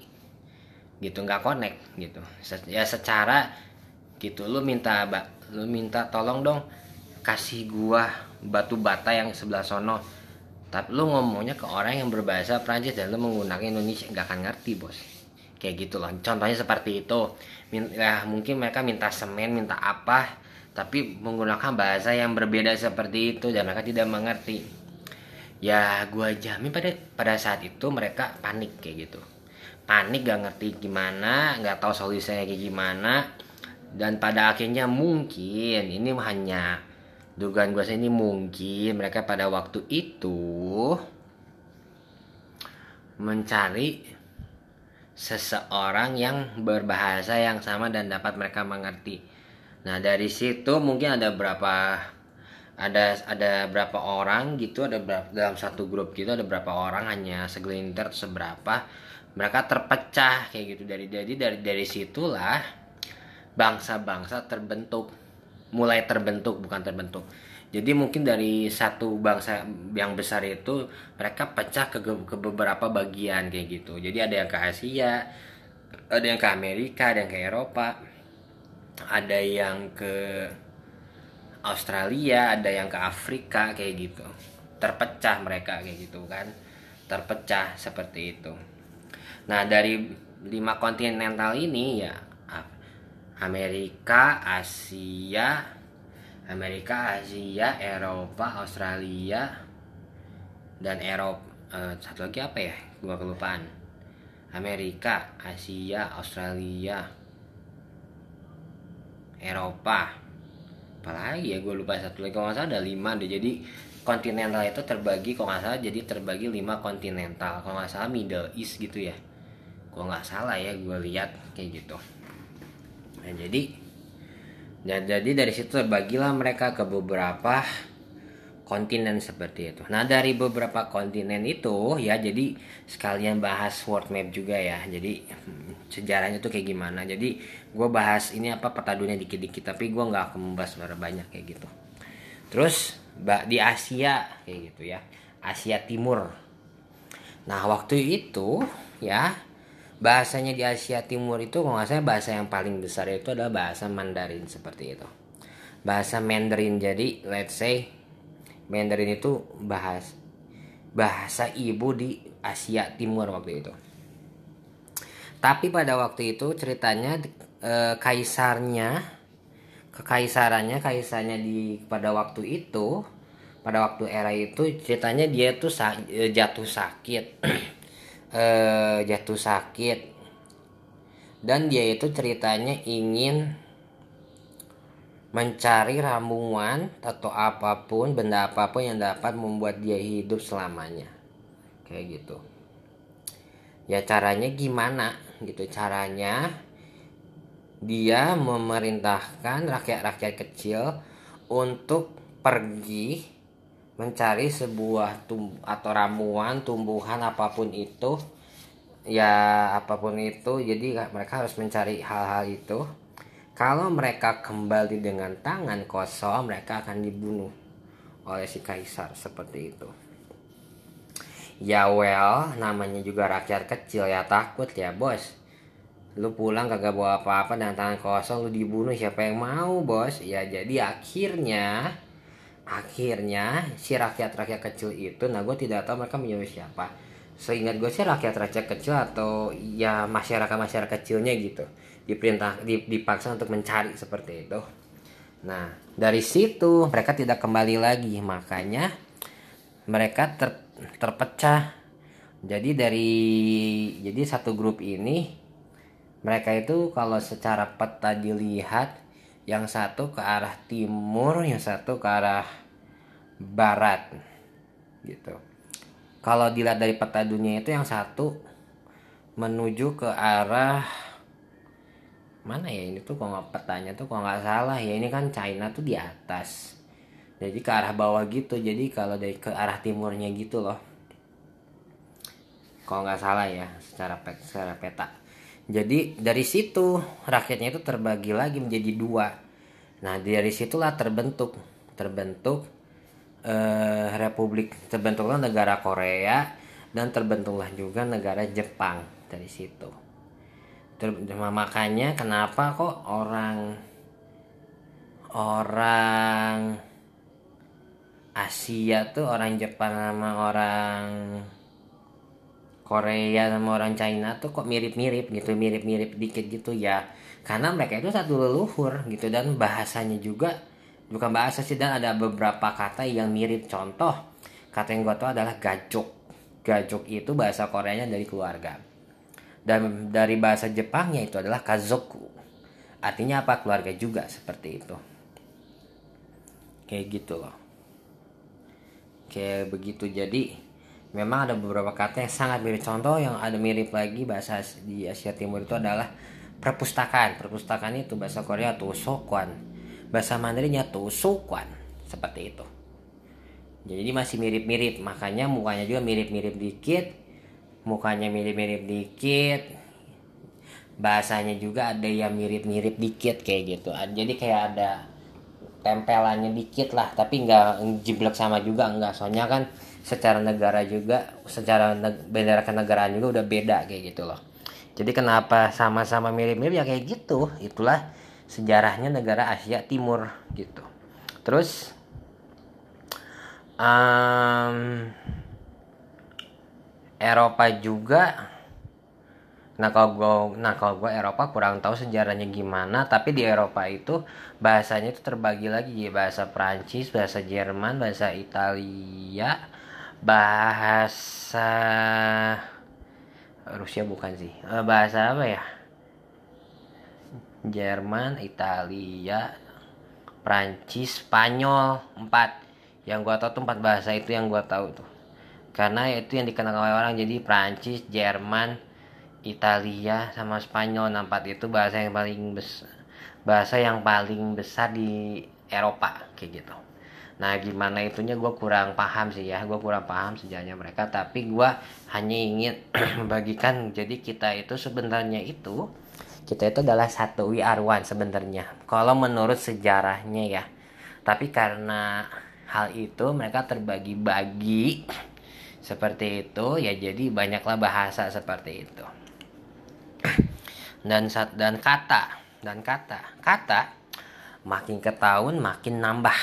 Gitu 1.00 1.16
nggak 1.24 1.42
connect 1.48 1.80
gitu. 1.96 2.20
Ya 2.68 2.84
secara 2.84 3.56
gitu 4.18 4.50
lu 4.50 4.66
minta 4.66 5.06
lu 5.56 5.64
minta 5.64 6.08
tolong 6.12 6.44
dong 6.44 6.60
kasih 7.24 7.68
gua 7.68 8.08
batu 8.40 8.80
bata 8.80 9.12
yang 9.12 9.36
sebelah 9.36 9.64
sono. 9.64 10.00
Tapi 10.68 10.92
lu 10.92 11.08
ngomongnya 11.08 11.56
ke 11.56 11.64
orang 11.64 11.96
yang 11.96 12.12
berbahasa 12.12 12.60
Prancis 12.64 12.96
dan 12.96 13.12
lu 13.12 13.20
menggunakan 13.20 13.64
Indonesia. 13.64 14.08
Nggak 14.12 14.26
akan 14.28 14.40
ngerti 14.48 14.72
bos. 14.76 14.98
Kayak 15.58 15.88
gitu 15.88 15.96
loh 15.98 16.12
contohnya 16.24 16.56
seperti 16.56 17.08
itu. 17.08 17.20
Ya 17.96 18.24
mungkin 18.24 18.64
mereka 18.64 18.84
minta 18.84 19.12
semen 19.12 19.56
minta 19.56 19.76
apa 19.76 20.40
tapi 20.78 21.18
menggunakan 21.18 21.74
bahasa 21.74 22.14
yang 22.14 22.38
berbeda 22.38 22.78
seperti 22.78 23.40
itu 23.40 23.50
dan 23.50 23.66
mereka 23.66 23.82
tidak 23.82 24.06
mengerti. 24.06 24.62
Ya 25.58 26.06
gua 26.14 26.38
jamin 26.38 26.70
pada 26.70 26.94
pada 27.18 27.34
saat 27.36 27.66
itu 27.66 27.90
mereka 27.90 28.38
panik 28.40 28.78
kayak 28.78 29.10
gitu. 29.10 29.22
Panik 29.88 30.28
gak 30.28 30.44
ngerti 30.44 30.84
gimana 30.84 31.56
nggak 31.64 31.80
tahu 31.80 31.96
solusinya 31.96 32.44
kayak 32.44 32.60
gimana 32.60 33.24
dan 33.96 34.20
pada 34.20 34.52
akhirnya 34.52 34.90
mungkin 34.90 35.88
ini 35.88 36.12
hanya 36.18 36.84
dugaan 37.38 37.72
gue 37.72 37.86
ini 37.88 38.10
mungkin 38.10 38.98
mereka 38.98 39.24
pada 39.24 39.46
waktu 39.48 39.86
itu 39.88 40.98
mencari 43.22 44.18
seseorang 45.18 46.18
yang 46.18 46.62
berbahasa 46.62 47.42
yang 47.42 47.62
sama 47.62 47.90
dan 47.90 48.10
dapat 48.10 48.38
mereka 48.38 48.62
mengerti. 48.62 49.22
Nah 49.86 49.98
dari 49.98 50.30
situ 50.30 50.78
mungkin 50.78 51.18
ada 51.18 51.34
berapa 51.34 51.98
ada 52.78 53.18
ada 53.26 53.66
berapa 53.66 53.98
orang 53.98 54.62
gitu 54.62 54.86
ada 54.86 55.02
berapa, 55.02 55.34
dalam 55.34 55.58
satu 55.58 55.90
grup 55.90 56.14
gitu 56.14 56.30
ada 56.30 56.46
berapa 56.46 56.70
orang 56.70 57.10
hanya 57.10 57.50
segelintir 57.50 58.14
seberapa 58.14 58.86
mereka 59.34 59.66
terpecah 59.66 60.54
kayak 60.54 60.78
gitu 60.78 60.84
dari 60.86 61.10
jadi 61.10 61.34
dari 61.34 61.58
dari 61.66 61.86
situlah 61.90 62.77
bangsa-bangsa 63.58 64.46
terbentuk 64.46 65.10
mulai 65.74 66.06
terbentuk 66.08 66.62
bukan 66.64 66.80
terbentuk. 66.86 67.26
Jadi 67.68 67.92
mungkin 67.92 68.24
dari 68.24 68.72
satu 68.72 69.20
bangsa 69.20 69.68
yang 69.92 70.16
besar 70.16 70.40
itu 70.48 70.88
mereka 71.20 71.52
pecah 71.52 71.92
ke, 71.92 72.00
ke 72.00 72.36
beberapa 72.40 72.88
bagian 72.88 73.52
kayak 73.52 73.68
gitu. 73.68 74.00
Jadi 74.00 74.18
ada 74.24 74.36
yang 74.40 74.48
ke 74.48 74.56
Asia 74.56 75.28
ada 76.08 76.24
yang 76.24 76.40
ke 76.40 76.48
Amerika 76.48 77.12
ada 77.12 77.28
yang 77.28 77.32
ke 77.32 77.40
Eropa 77.44 77.88
ada 79.12 79.40
yang 79.44 79.92
ke 79.92 80.16
Australia 81.68 82.56
ada 82.56 82.72
yang 82.72 82.88
ke 82.88 82.96
Afrika 82.96 83.76
kayak 83.76 83.94
gitu. 84.00 84.28
Terpecah 84.80 85.44
mereka 85.44 85.84
kayak 85.84 86.08
gitu 86.08 86.24
kan. 86.32 86.48
Terpecah 87.12 87.76
seperti 87.76 88.40
itu. 88.40 88.56
Nah 89.52 89.68
dari 89.68 90.08
lima 90.48 90.80
kontinental 90.80 91.52
ini 91.60 92.00
ya 92.00 92.27
Amerika, 93.38 94.42
Asia, 94.42 95.62
Amerika, 96.50 97.22
Asia, 97.22 97.78
Eropa, 97.78 98.66
Australia, 98.66 99.54
dan 100.82 100.98
Eropa. 100.98 101.46
Uh, 101.68 101.94
satu 102.02 102.26
lagi 102.26 102.40
apa 102.42 102.58
ya? 102.58 102.76
Gua 103.04 103.14
kelupaan. 103.20 103.62
Amerika, 104.56 105.38
Asia, 105.38 106.10
Australia, 106.18 107.06
Eropa. 109.38 110.18
Apalagi 111.04 111.56
ya 111.56 111.64
gue 111.64 111.72
lupa 111.72 111.96
satu 111.96 112.20
lagi 112.20 112.36
kalau 112.36 112.52
salah 112.52 112.68
ada 112.68 112.82
lima 112.82 113.16
deh. 113.16 113.32
Jadi 113.32 113.64
kontinental 114.04 114.66
itu 114.66 114.82
terbagi 114.84 115.38
kalau 115.38 115.52
nggak 115.52 115.64
salah 115.64 115.80
jadi 115.80 116.00
terbagi 116.04 116.48
lima 116.52 116.84
kontinental. 116.84 117.64
Kalau 117.64 117.80
nggak 117.80 117.92
salah 117.92 118.10
Middle 118.12 118.50
East 118.60 118.76
gitu 118.76 119.08
ya. 119.08 119.16
Kalau 119.94 120.10
nggak 120.10 120.26
salah 120.26 120.60
ya 120.60 120.76
gue 120.76 120.98
lihat 121.06 121.32
kayak 121.56 121.80
gitu 121.80 122.17
nah 123.28 123.36
jadi 123.36 123.62
jadi 124.88 125.30
dari 125.36 125.52
situ 125.52 125.76
terbagilah 125.76 126.32
mereka 126.32 126.72
ke 126.72 126.88
beberapa 126.88 127.60
kontinen 128.64 129.20
seperti 129.20 129.76
itu. 129.76 129.84
Nah 129.92 130.08
dari 130.08 130.32
beberapa 130.32 130.88
kontinen 130.88 131.44
itu 131.44 132.00
ya 132.00 132.16
jadi 132.16 132.56
sekalian 132.88 133.44
bahas 133.44 133.76
world 133.84 134.08
map 134.16 134.32
juga 134.32 134.56
ya. 134.56 134.80
Jadi 134.88 135.28
sejarahnya 135.88 136.44
tuh 136.44 136.52
kayak 136.52 136.68
gimana 136.68 137.08
jadi 137.08 137.40
gue 137.72 137.88
bahas 137.88 138.36
ini 138.36 138.52
apa 138.52 138.76
peta 138.76 138.92
dunia 138.96 139.16
dikit-dikit 139.16 139.72
tapi 139.74 139.92
gue 139.92 140.04
nggak 140.04 140.34
akan 140.34 140.40
membahas 140.52 140.76
banyak 141.00 141.28
kayak 141.32 141.46
gitu 141.58 141.68
terus 142.52 143.00
di 143.48 143.58
Asia 143.60 144.28
kayak 144.44 144.60
gitu 144.72 144.82
ya 144.88 145.00
Asia 145.40 145.80
Timur 145.88 146.28
nah 147.48 147.64
waktu 147.72 147.96
itu 147.96 148.60
ya 149.00 149.32
bahasanya 149.98 150.54
di 150.54 150.62
Asia 150.62 151.06
Timur 151.06 151.42
itu 151.42 151.66
kalau 151.66 151.78
nggak 151.78 151.90
salah 151.90 152.06
bahasa 152.06 152.30
yang 152.38 152.48
paling 152.50 152.78
besar 152.78 153.10
itu 153.10 153.34
adalah 153.34 153.50
bahasa 153.50 153.90
Mandarin 153.90 154.46
seperti 154.46 154.94
itu. 154.94 155.08
Bahasa 155.82 156.22
Mandarin 156.22 156.78
jadi 156.78 157.26
let's 157.26 157.58
say 157.58 157.90
Mandarin 158.70 159.18
itu 159.18 159.42
bahas 159.64 160.14
bahasa 160.94 161.50
ibu 161.54 161.94
di 161.98 162.22
Asia 162.42 162.94
Timur 162.94 163.30
waktu 163.34 163.62
itu. 163.66 163.74
Tapi 165.38 165.70
pada 165.70 165.94
waktu 165.98 166.38
itu 166.38 166.54
ceritanya 166.58 167.22
e, 167.62 167.98
kaisarnya 168.02 169.18
kekaisarannya 169.94 170.78
kaisarnya 170.82 171.38
di 171.38 171.82
pada 171.86 172.14
waktu 172.14 172.46
itu 172.46 173.06
pada 173.62 173.84
waktu 173.86 174.10
era 174.10 174.34
itu 174.34 174.80
ceritanya 174.82 175.26
dia 175.30 175.58
tuh 175.58 175.70
sa, 175.70 175.94
e, 176.10 176.34
jatuh 176.34 176.66
sakit 176.66 177.26
eh, 178.34 179.06
jatuh 179.08 179.40
sakit. 179.40 180.00
Dan 181.38 181.70
dia 181.70 181.86
itu 181.86 182.10
ceritanya 182.12 182.82
ingin 182.84 183.56
mencari 185.32 186.02
ramuan 186.02 186.90
atau 187.04 187.30
apa 187.30 187.86
pun 187.86 188.18
benda 188.18 188.50
apa 188.50 188.74
pun 188.74 188.82
yang 188.82 188.98
dapat 188.98 189.38
membuat 189.38 189.78
dia 189.80 190.00
hidup 190.00 190.42
selamanya. 190.42 191.08
Kayak 191.86 192.20
gitu. 192.20 192.38
Ya 193.88 194.04
caranya 194.04 194.50
gimana? 194.52 195.16
Gitu 195.40 195.70
caranya 195.70 196.52
dia 197.78 198.34
memerintahkan 198.34 199.70
rakyat-rakyat 199.70 200.34
kecil 200.34 200.98
untuk 201.48 202.18
pergi 202.42 203.37
mencari 203.98 204.54
sebuah 204.54 205.26
tum 205.26 205.58
atau 205.66 205.90
ramuan 205.90 206.62
tumbuhan 206.62 207.18
apa 207.18 207.50
pun 207.50 207.74
itu 207.74 208.22
ya 209.02 209.74
apa 209.74 209.98
pun 209.98 210.14
itu 210.22 210.62
jadi 210.62 211.10
mereka 211.10 211.42
harus 211.42 211.58
mencari 211.58 212.06
hal-hal 212.06 212.46
itu. 212.46 212.86
Kalau 213.58 213.90
mereka 213.90 214.46
kembali 214.46 215.02
dengan 215.02 215.34
tangan 215.42 215.90
kosong 215.90 216.46
mereka 216.46 216.86
akan 216.86 217.02
dibunuh 217.02 217.50
oleh 218.30 218.46
si 218.46 218.62
kaisar 218.62 219.18
seperti 219.18 219.74
itu. 219.74 219.90
Ya 221.58 221.90
well 221.90 222.54
namanya 222.62 223.02
juga 223.02 223.26
rakyat 223.26 223.66
kecil 223.66 224.06
ya 224.06 224.30
takut 224.30 224.70
ya 224.78 224.94
bos. 224.94 225.34
Lu 226.14 226.38
pulang 226.38 226.70
kagak 226.70 226.94
bawa 226.94 227.26
apa-apa 227.26 227.58
dengan 227.58 227.74
tangan 227.74 227.98
kosong 227.98 228.46
lu 228.46 228.50
dibunuh 228.54 228.94
siapa 228.94 229.26
yang 229.26 229.42
mau 229.42 229.82
bos? 229.82 230.22
Ya 230.22 230.46
jadi 230.46 230.94
akhirnya 230.94 231.98
akhirnya 232.68 233.64
si 233.80 233.96
rakyat-rakyat 233.96 234.60
kecil 234.60 234.92
itu 234.92 235.24
nah 235.32 235.40
gue 235.42 235.56
tidak 235.56 235.88
tahu 235.88 236.04
mereka 236.04 236.20
menyuruh 236.20 236.48
siapa. 236.48 236.92
Seingat 237.38 237.80
gue 237.80 237.88
sih 237.88 238.04
rakyat-rakyat 238.04 238.66
kecil 238.68 238.98
atau 238.98 239.56
ya 239.56 240.04
masyarakat-masyarakat 240.10 240.90
kecilnya 241.00 241.32
gitu. 241.40 241.64
Diperintah 242.04 242.64
dipaksa 242.66 243.34
untuk 243.36 243.48
mencari 243.48 243.96
seperti 243.96 244.48
itu. 244.48 244.60
Nah 245.48 245.72
dari 245.96 246.20
situ 246.20 246.92
mereka 246.92 247.16
tidak 247.16 247.40
kembali 247.40 247.80
lagi. 247.80 248.20
Makanya 248.20 248.92
mereka 249.88 250.36
ter, 250.36 250.50
terpecah. 251.00 251.72
Jadi 252.44 252.70
dari 252.76 253.10
jadi 254.04 254.22
satu 254.28 254.54
grup 254.54 254.84
ini 254.84 255.48
mereka 256.26 256.52
itu 256.52 256.92
kalau 256.92 257.22
secara 257.22 257.78
peta 257.80 258.12
dilihat 258.18 259.07
yang 259.48 259.64
satu 259.64 260.12
ke 260.12 260.20
arah 260.20 260.52
timur 260.68 261.40
yang 261.48 261.64
satu 261.64 261.96
ke 262.04 262.06
arah 262.06 262.44
barat 263.40 264.12
gitu. 265.08 265.40
Kalau 266.20 266.52
dilihat 266.52 266.84
dari 266.84 267.00
peta 267.00 267.24
dunia 267.24 267.64
itu 267.64 267.72
yang 267.72 267.88
satu 267.88 268.36
menuju 269.40 269.96
ke 269.96 270.10
arah 270.12 270.84
mana 272.44 272.68
ya 272.68 272.92
ini 272.92 273.00
tuh 273.04 273.16
kalau 273.16 273.44
petanya 273.48 273.96
tuh 273.96 274.12
kalau 274.12 274.28
nggak 274.28 274.44
salah 274.44 274.78
ya. 274.84 275.00
Ini 275.00 275.08
kan 275.08 275.32
China 275.32 275.72
tuh 275.72 275.88
di 275.88 275.96
atas. 275.96 276.76
Jadi 277.40 277.64
ke 277.64 277.72
arah 277.72 277.96
bawah 277.96 278.28
gitu. 278.28 278.60
Jadi 278.60 278.92
kalau 278.92 279.16
dari 279.16 279.40
ke 279.40 279.48
arah 279.48 279.80
timurnya 279.80 280.28
gitu 280.36 280.60
loh. 280.60 280.80
Kalau 282.84 283.08
nggak 283.08 283.20
salah 283.20 283.48
ya 283.48 283.68
secara 283.80 284.20
secara 284.44 284.76
peta 284.76 285.27
jadi 285.68 286.16
dari 286.16 286.48
situ 286.48 286.96
rakyatnya 287.28 287.76
itu 287.76 287.82
terbagi 287.84 288.32
lagi 288.32 288.64
menjadi 288.64 288.92
dua. 288.96 289.28
Nah 290.00 290.16
dari 290.16 290.48
situlah 290.48 290.96
terbentuk 290.96 291.60
terbentuk 292.00 292.64
eh, 293.44 294.08
Republik 294.16 294.88
terbentuklah 294.88 295.36
negara 295.36 295.84
Korea 295.84 296.56
dan 296.96 297.12
terbentuklah 297.12 297.68
juga 297.76 298.08
negara 298.08 298.48
Jepang 298.48 299.04
dari 299.28 299.52
situ. 299.52 299.92
Ter, 300.98 301.12
makanya 301.36 302.16
kenapa 302.16 302.72
kok 302.74 303.04
orang 303.12 303.76
orang 305.36 306.80
Asia 308.38 309.12
tuh 309.12 309.28
orang 309.28 309.60
Jepang 309.60 309.92
sama 309.92 310.48
orang 310.48 311.04
Korea 312.88 313.52
sama 313.52 313.76
orang 313.76 314.00
China 314.00 314.40
tuh 314.40 314.56
kok 314.56 314.64
mirip-mirip 314.64 315.28
gitu 315.28 315.52
mirip-mirip 315.60 316.16
dikit 316.16 316.48
gitu 316.48 316.72
ya. 316.72 317.04
Karena 317.44 317.76
mereka 317.76 318.00
itu 318.00 318.08
satu 318.08 318.40
leluhur 318.40 319.04
gitu 319.12 319.28
dan 319.28 319.60
bahasanya 319.60 320.16
juga 320.24 320.56
bukan 321.12 321.36
bahasa 321.36 321.60
sih 321.60 321.76
dan 321.76 322.00
ada 322.00 322.16
beberapa 322.16 322.72
kata 322.72 323.04
yang 323.04 323.28
mirip. 323.28 323.68
Contoh 323.68 324.16
kata 324.72 324.96
yang 324.96 325.04
gue 325.04 325.16
tahu 325.20 325.30
adalah 325.36 325.60
gajok 325.60 326.18
gajok 326.68 327.08
itu 327.08 327.32
bahasa 327.32 327.72
Koreanya 327.72 328.12
dari 328.12 328.28
keluarga. 328.28 328.76
Dan 329.64 330.12
dari 330.12 330.36
bahasa 330.36 330.68
Jepangnya 330.68 331.24
itu 331.24 331.40
adalah 331.40 331.64
kazoku. 331.64 332.28
Artinya 333.00 333.44
apa? 333.44 333.64
Keluarga 333.64 333.92
juga 333.96 334.28
seperti 334.28 334.70
itu. 334.80 334.96
Kayak 336.88 337.06
gitu 337.12 337.36
loh. 337.40 337.56
Kayak 339.32 339.72
begitu. 339.72 340.08
Jadi 340.08 340.67
memang 341.18 341.50
ada 341.50 341.58
beberapa 341.58 341.90
kata 341.98 342.22
yang 342.22 342.30
sangat 342.30 342.62
mirip. 342.62 342.86
Contoh 342.86 343.18
yang 343.18 343.34
ada 343.42 343.58
mirip 343.58 343.90
lagi 343.90 344.22
bahasa 344.30 344.62
di 344.86 345.10
Asia 345.10 345.34
Timur 345.34 345.66
itu 345.66 345.74
adalah 345.74 346.14
perpustakaan. 346.62 347.42
Perpustakaan 347.42 347.98
itu 347.98 348.14
bahasa 348.14 348.46
Korea 348.46 348.78
tuh 348.78 348.94
sokwan 348.94 349.78
bahasa 350.08 350.40
Mandarinnya 350.40 350.88
tuh 350.88 351.12
sokwan 351.12 351.68
seperti 352.08 352.56
itu. 352.56 352.66
Jadi 353.88 354.10
masih 354.12 354.36
mirip-mirip. 354.40 355.00
Makanya 355.00 355.48
mukanya 355.48 355.88
juga 355.88 356.04
mirip-mirip 356.04 356.56
dikit. 356.60 357.06
Mukanya 357.88 358.28
mirip-mirip 358.28 358.84
dikit. 358.84 359.62
Bahasanya 361.00 361.56
juga 361.56 361.96
ada 361.96 362.08
yang 362.08 362.36
mirip-mirip 362.36 363.00
dikit 363.00 363.44
kayak 363.44 363.80
gitu. 363.80 363.90
Jadi 363.96 364.34
kayak 364.36 364.62
ada 364.76 365.08
tempelannya 365.84 366.52
dikit 366.52 366.92
lah. 366.92 367.16
Tapi 367.16 367.48
nggak 367.48 368.04
jiblek 368.04 368.36
sama 368.36 368.60
juga. 368.60 368.92
Nggak. 368.92 369.16
Soalnya 369.16 369.48
kan 369.48 369.64
secara 370.08 370.40
negara 370.40 370.88
juga 370.88 371.36
secara 371.44 371.92
bendera 372.32 372.64
kenegaraan 372.64 373.20
juga 373.20 373.40
udah 373.40 373.46
beda 373.46 373.78
kayak 373.92 374.16
gitu 374.16 374.24
loh. 374.24 374.40
Jadi 374.96 375.12
kenapa 375.12 375.76
sama-sama 375.76 376.32
mirip-mirip? 376.32 376.80
Ya 376.80 376.88
kayak 376.88 377.04
gitu. 377.04 377.52
Itulah 377.60 378.16
sejarahnya 378.48 379.12
negara 379.12 379.52
Asia 379.52 379.84
Timur 379.84 380.32
gitu. 380.56 380.80
Terus 381.44 381.92
um, 383.76 385.12
Eropa 387.20 387.68
juga. 387.84 388.56
Nah 389.78 389.94
kalau 389.94 390.10
gue 390.16 390.58
nah 390.58 390.74
kalau 390.80 391.04
gue 391.04 391.12
Eropa 391.12 391.52
kurang 391.54 391.84
tahu 391.84 391.94
sejarahnya 391.94 392.50
gimana 392.50 393.06
tapi 393.06 393.30
di 393.30 393.46
Eropa 393.46 393.86
itu 393.86 394.24
bahasanya 394.64 395.14
itu 395.14 395.20
terbagi 395.20 395.68
lagi. 395.68 396.08
Bahasa 396.10 396.48
Prancis 396.48 397.12
bahasa 397.14 397.44
Jerman 397.44 398.00
bahasa 398.02 398.32
Italia 398.34 399.77
bahasa 400.24 401.72
Rusia 403.78 404.04
bukan 404.08 404.34
sih. 404.38 404.54
Eh, 404.54 404.84
bahasa 404.86 405.36
apa 405.36 405.44
ya? 405.46 405.64
Jerman 407.68 408.40
Italia 408.40 409.58
Prancis 410.42 411.20
Spanyol 411.20 412.00
empat. 412.16 412.64
Yang 413.08 413.20
gua 413.24 413.36
tahu 413.40 413.52
tuh 413.58 413.64
empat 413.64 413.80
bahasa 413.80 414.12
itu 414.16 414.32
yang 414.32 414.48
gua 414.48 414.64
tahu 414.64 414.96
tuh. 414.96 415.10
Karena 415.76 416.10
itu 416.10 416.40
yang 416.40 416.48
dikenal 416.48 416.74
oleh 416.74 416.96
orang 416.96 417.14
jadi 417.20 417.44
Prancis 417.44 418.08
Jerman 418.08 418.80
Italia 419.44 420.32
sama 420.32 420.58
Spanyol. 420.58 421.12
Nah, 421.12 421.28
empat 421.28 421.44
itu 421.48 421.68
bahasa 421.68 422.02
yang 422.02 422.16
paling 422.16 422.56
besar 422.56 422.98
bahasa 423.48 423.80
yang 423.80 424.04
paling 424.04 424.60
besar 424.60 424.92
di 424.92 425.40
Eropa 425.72 426.28
kayak 426.36 426.60
gitu 426.60 426.76
nah 427.38 427.54
gimana 427.62 428.02
itunya 428.02 428.34
gue 428.34 428.52
kurang 428.58 428.98
paham 428.98 429.30
sih 429.30 429.46
ya. 429.46 429.62
Gue 429.70 429.78
kurang 429.78 430.10
paham 430.10 430.34
sejarahnya 430.34 430.74
mereka. 430.74 431.06
Tapi 431.10 431.54
gue 431.54 431.70
hanya 432.14 432.38
ingin 432.38 432.74
membagikan 433.22 433.94
jadi 433.94 434.18
kita 434.18 434.58
itu 434.58 434.74
sebenarnya 434.74 435.42
itu 435.46 435.86
kita 436.50 436.74
itu 436.74 436.80
adalah 436.82 437.06
satu 437.12 437.54
we 437.54 437.62
are 437.62 437.84
one 437.84 438.02
sebenarnya. 438.02 438.66
Kalau 438.90 439.14
menurut 439.14 439.62
sejarahnya 439.62 440.44
ya. 440.50 440.64
Tapi 441.22 441.54
karena 441.54 442.26
hal 442.74 442.96
itu 442.98 443.26
mereka 443.36 443.70
terbagi-bagi 443.70 445.06
seperti 445.88 446.50
itu 446.50 446.68
ya 446.82 446.98
jadi 446.98 447.30
banyaklah 447.30 447.78
bahasa 447.78 448.34
seperti 448.34 448.88
itu. 448.88 449.06
Dan 451.06 451.30
dan 451.54 451.78
kata 451.78 452.24
dan 452.66 452.82
kata 452.82 453.40
kata 453.40 453.94
makin 454.68 455.00
ke 455.00 455.14
tahun 455.16 455.62
makin 455.64 456.04
nambah 456.04 456.40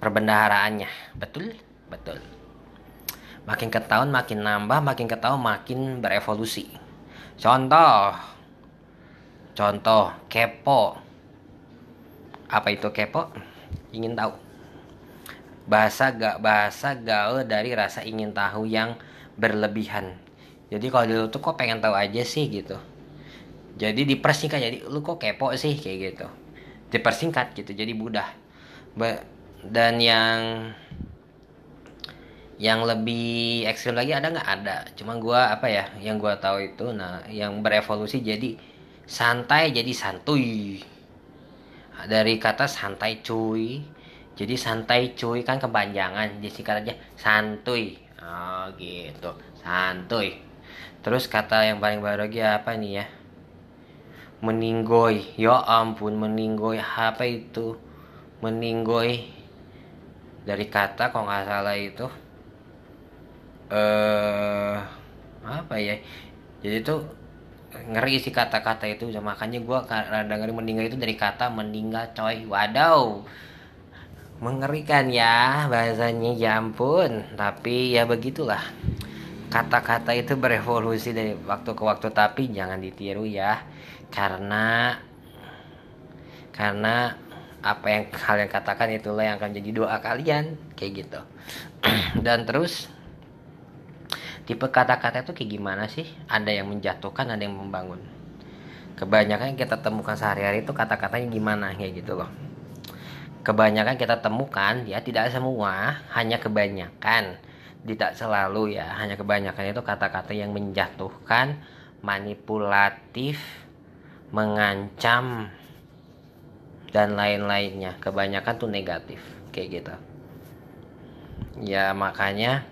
perbendaharaannya. 0.00 1.16
Betul? 1.16 1.56
Betul. 1.88 2.20
Makin 3.46 3.70
ke 3.70 3.78
tahun 3.78 4.10
makin 4.10 4.42
nambah 4.42 4.82
makin 4.82 5.06
ke 5.06 5.16
tahun 5.16 5.38
makin 5.38 6.02
berevolusi. 6.02 6.66
Contoh. 7.38 8.16
Contoh 9.54 10.10
kepo. 10.26 10.98
Apa 12.50 12.68
itu 12.74 12.90
kepo? 12.90 13.30
Ingin 13.94 14.18
tahu. 14.18 14.34
Bahasa 15.66 16.14
gak 16.14 16.42
bahasa 16.42 16.94
gaul 16.94 17.46
dari 17.46 17.74
rasa 17.74 18.02
ingin 18.02 18.34
tahu 18.34 18.66
yang 18.66 18.98
berlebihan. 19.38 20.18
Jadi 20.66 20.86
kalau 20.90 21.06
dulu 21.06 21.24
tuh 21.30 21.40
kok 21.42 21.54
pengen 21.54 21.78
tahu 21.78 21.94
aja 21.94 22.22
sih 22.26 22.50
gitu. 22.50 22.78
Jadi 23.78 24.08
dipersingkat 24.08 24.58
jadi 24.58 24.78
lu 24.90 25.06
kok 25.06 25.22
kepo 25.22 25.54
sih? 25.54 25.78
Kayak 25.78 25.98
gitu. 26.02 26.26
Dipersingkat 26.90 27.54
gitu. 27.54 27.70
Jadi 27.76 27.94
mudah 27.94 28.26
dan 29.70 29.98
yang 30.02 30.70
yang 32.56 32.88
lebih 32.88 33.68
ekstrim 33.68 33.92
lagi 33.92 34.16
ada 34.16 34.32
nggak? 34.32 34.48
Ada. 34.48 34.76
Cuma 34.96 35.20
gua 35.20 35.52
apa 35.52 35.68
ya 35.68 35.84
yang 36.00 36.16
gua 36.16 36.40
tahu 36.40 36.72
itu 36.72 36.88
nah 36.92 37.20
yang 37.28 37.60
berevolusi 37.60 38.24
jadi 38.24 38.56
santai 39.04 39.76
jadi 39.76 39.92
santuy. 39.92 40.80
Dari 41.96 42.34
kata 42.36 42.68
santai 42.68 43.20
cuy 43.24 43.80
jadi 44.36 44.52
santai 44.56 45.16
cuy 45.16 45.44
kan 45.44 45.60
kepanjangan 45.60 46.40
disingkat 46.40 46.84
aja 46.84 46.94
santuy. 47.16 48.00
Oh 48.20 48.72
gitu. 48.80 49.36
Santuy. 49.60 50.40
Terus 51.04 51.28
kata 51.28 51.62
yang 51.62 51.78
paling 51.78 52.00
baru 52.00 52.26
lagi 52.26 52.40
apa 52.40 52.72
nih 52.74 53.04
ya? 53.04 53.06
Meninggoy 54.40 55.36
ya 55.36 55.60
ampun 55.64 56.16
meninggoy 56.16 56.80
apa 56.80 57.24
itu? 57.28 57.76
Meninggoy 58.40 59.35
dari 60.46 60.66
kata 60.70 61.10
kok 61.10 61.26
nggak 61.26 61.44
salah 61.50 61.74
itu? 61.74 62.06
Eh 63.66 64.78
apa 65.42 65.74
ya? 65.82 65.98
Jadi 66.62 66.86
tuh 66.86 67.02
ngeri 67.90 68.22
sih 68.22 68.30
kata-kata 68.30 68.86
itu. 68.86 69.10
Makanya 69.10 69.58
gue 69.58 69.78
rada 69.90 70.34
ngeri 70.38 70.54
meninggal 70.54 70.86
itu 70.86 70.98
dari 70.98 71.18
kata 71.18 71.50
meninggal 71.50 72.14
coy. 72.14 72.46
Wadaw 72.46 73.26
mengerikan 74.38 75.10
ya 75.10 75.66
bahasanya 75.66 76.30
ya 76.38 76.62
ampun. 76.62 77.34
Tapi 77.34 77.98
ya 77.98 78.06
begitulah. 78.06 78.62
Kata-kata 79.50 80.14
itu 80.14 80.38
berevolusi 80.38 81.10
dari 81.10 81.34
waktu 81.34 81.74
ke 81.74 81.82
waktu. 81.82 82.14
Tapi 82.14 82.54
jangan 82.54 82.78
ditiru 82.78 83.26
ya. 83.26 83.66
Karena 84.14 84.94
karena 86.54 87.25
apa 87.62 87.86
yang 87.88 88.04
kalian 88.12 88.50
katakan 88.50 88.88
itulah 88.92 89.24
yang 89.24 89.36
akan 89.40 89.52
jadi 89.56 89.70
doa 89.72 89.96
kalian 90.00 90.56
kayak 90.76 91.06
gitu. 91.06 91.20
Dan 92.26 92.44
terus 92.44 92.88
tipe 94.46 94.66
kata-kata 94.68 95.26
itu 95.26 95.32
kayak 95.32 95.50
gimana 95.50 95.84
sih? 95.90 96.06
Ada 96.30 96.50
yang 96.62 96.70
menjatuhkan 96.70 97.26
ada 97.32 97.42
yang 97.42 97.56
membangun. 97.56 97.98
Kebanyakan 98.96 99.52
yang 99.52 99.60
kita 99.60 99.84
temukan 99.84 100.16
sehari-hari 100.16 100.64
itu 100.64 100.72
kata-katanya 100.72 101.28
gimana 101.28 101.66
kayak 101.76 102.00
gitu 102.00 102.16
loh. 102.16 102.30
Kebanyakan 103.44 103.94
kita 104.00 104.24
temukan 104.24 104.82
ya 104.88 105.04
tidak 105.04 105.30
semua 105.30 106.02
hanya 106.16 106.40
kebanyakan. 106.40 107.38
Tidak 107.86 108.18
selalu 108.18 108.74
ya. 108.74 108.98
Hanya 108.98 109.14
kebanyakan 109.14 109.70
itu 109.70 109.82
kata-kata 109.84 110.34
yang 110.34 110.50
menjatuhkan 110.50 111.60
manipulatif 112.02 113.38
mengancam 114.34 115.50
dan 116.96 117.12
lain-lainnya. 117.12 118.00
Kebanyakan 118.00 118.54
tuh 118.56 118.72
negatif 118.72 119.20
kayak 119.52 119.68
gitu. 119.68 119.94
Ya 121.60 121.92
makanya 121.92 122.64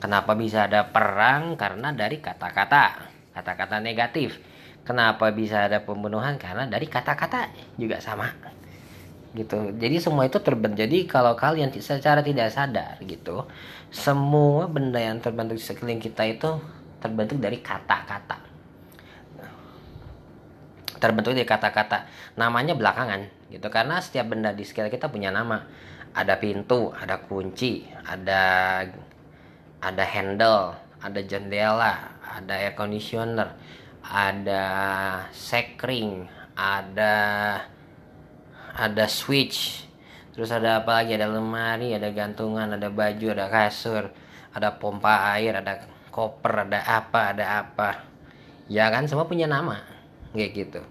kenapa 0.00 0.32
bisa 0.32 0.64
ada 0.64 0.88
perang? 0.88 1.60
Karena 1.60 1.92
dari 1.92 2.24
kata-kata. 2.24 3.12
Kata-kata 3.36 3.84
negatif. 3.84 4.40
Kenapa 4.88 5.28
bisa 5.36 5.68
ada 5.68 5.84
pembunuhan? 5.84 6.40
Karena 6.40 6.64
dari 6.64 6.88
kata-kata 6.88 7.52
juga 7.76 8.00
sama. 8.00 8.32
Gitu. 9.36 9.76
Jadi 9.76 9.96
semua 10.00 10.24
itu 10.24 10.40
terbentuk. 10.40 10.80
Jadi 10.80 11.04
kalau 11.04 11.36
kalian 11.36 11.68
secara 11.76 12.24
tidak 12.24 12.48
sadar 12.48 12.96
gitu 13.04 13.44
semua 13.94 14.66
benda 14.66 14.98
yang 14.98 15.22
terbentuk 15.22 15.54
di 15.54 15.62
sekeliling 15.62 16.02
kita 16.02 16.26
itu 16.26 16.50
terbentuk 16.98 17.38
dari 17.38 17.62
kata-kata 17.62 18.43
terbentuk 20.98 21.34
dari 21.34 21.46
kata-kata 21.46 22.06
namanya 22.38 22.74
belakangan 22.78 23.50
gitu. 23.50 23.66
Karena 23.70 23.98
setiap 23.98 24.30
benda 24.30 24.54
di 24.54 24.62
sekitar 24.62 24.90
kita 24.90 25.10
punya 25.10 25.30
nama. 25.34 25.62
Ada 26.14 26.38
pintu 26.38 26.94
ada 26.94 27.18
kunci 27.26 27.90
ada 28.06 28.42
ada 29.82 30.04
handle 30.06 30.78
ada 31.02 31.20
jendela 31.26 32.14
ada 32.22 32.54
air 32.54 32.78
conditioner 32.78 33.50
ada 34.06 34.62
sekring 35.34 36.30
ada 36.54 37.14
ada 38.78 39.04
switch. 39.10 39.90
Terus 40.34 40.50
ada 40.50 40.82
apa 40.82 41.02
lagi? 41.02 41.14
Ada 41.18 41.30
lemari 41.30 41.94
ada 41.98 42.10
gantungan 42.14 42.78
ada 42.78 42.90
baju 42.90 43.26
ada 43.34 43.46
kasur 43.50 44.06
ada 44.54 44.70
pompa 44.78 45.34
air 45.34 45.58
ada 45.58 45.82
koper 46.14 46.70
ada 46.70 46.78
apa 46.86 47.34
ada 47.34 47.44
apa. 47.66 48.06
Ya 48.70 48.86
kan 48.94 49.10
semua 49.10 49.26
punya 49.26 49.50
nama 49.50 49.93
kayak 50.34 50.52
gitu. 50.52 50.82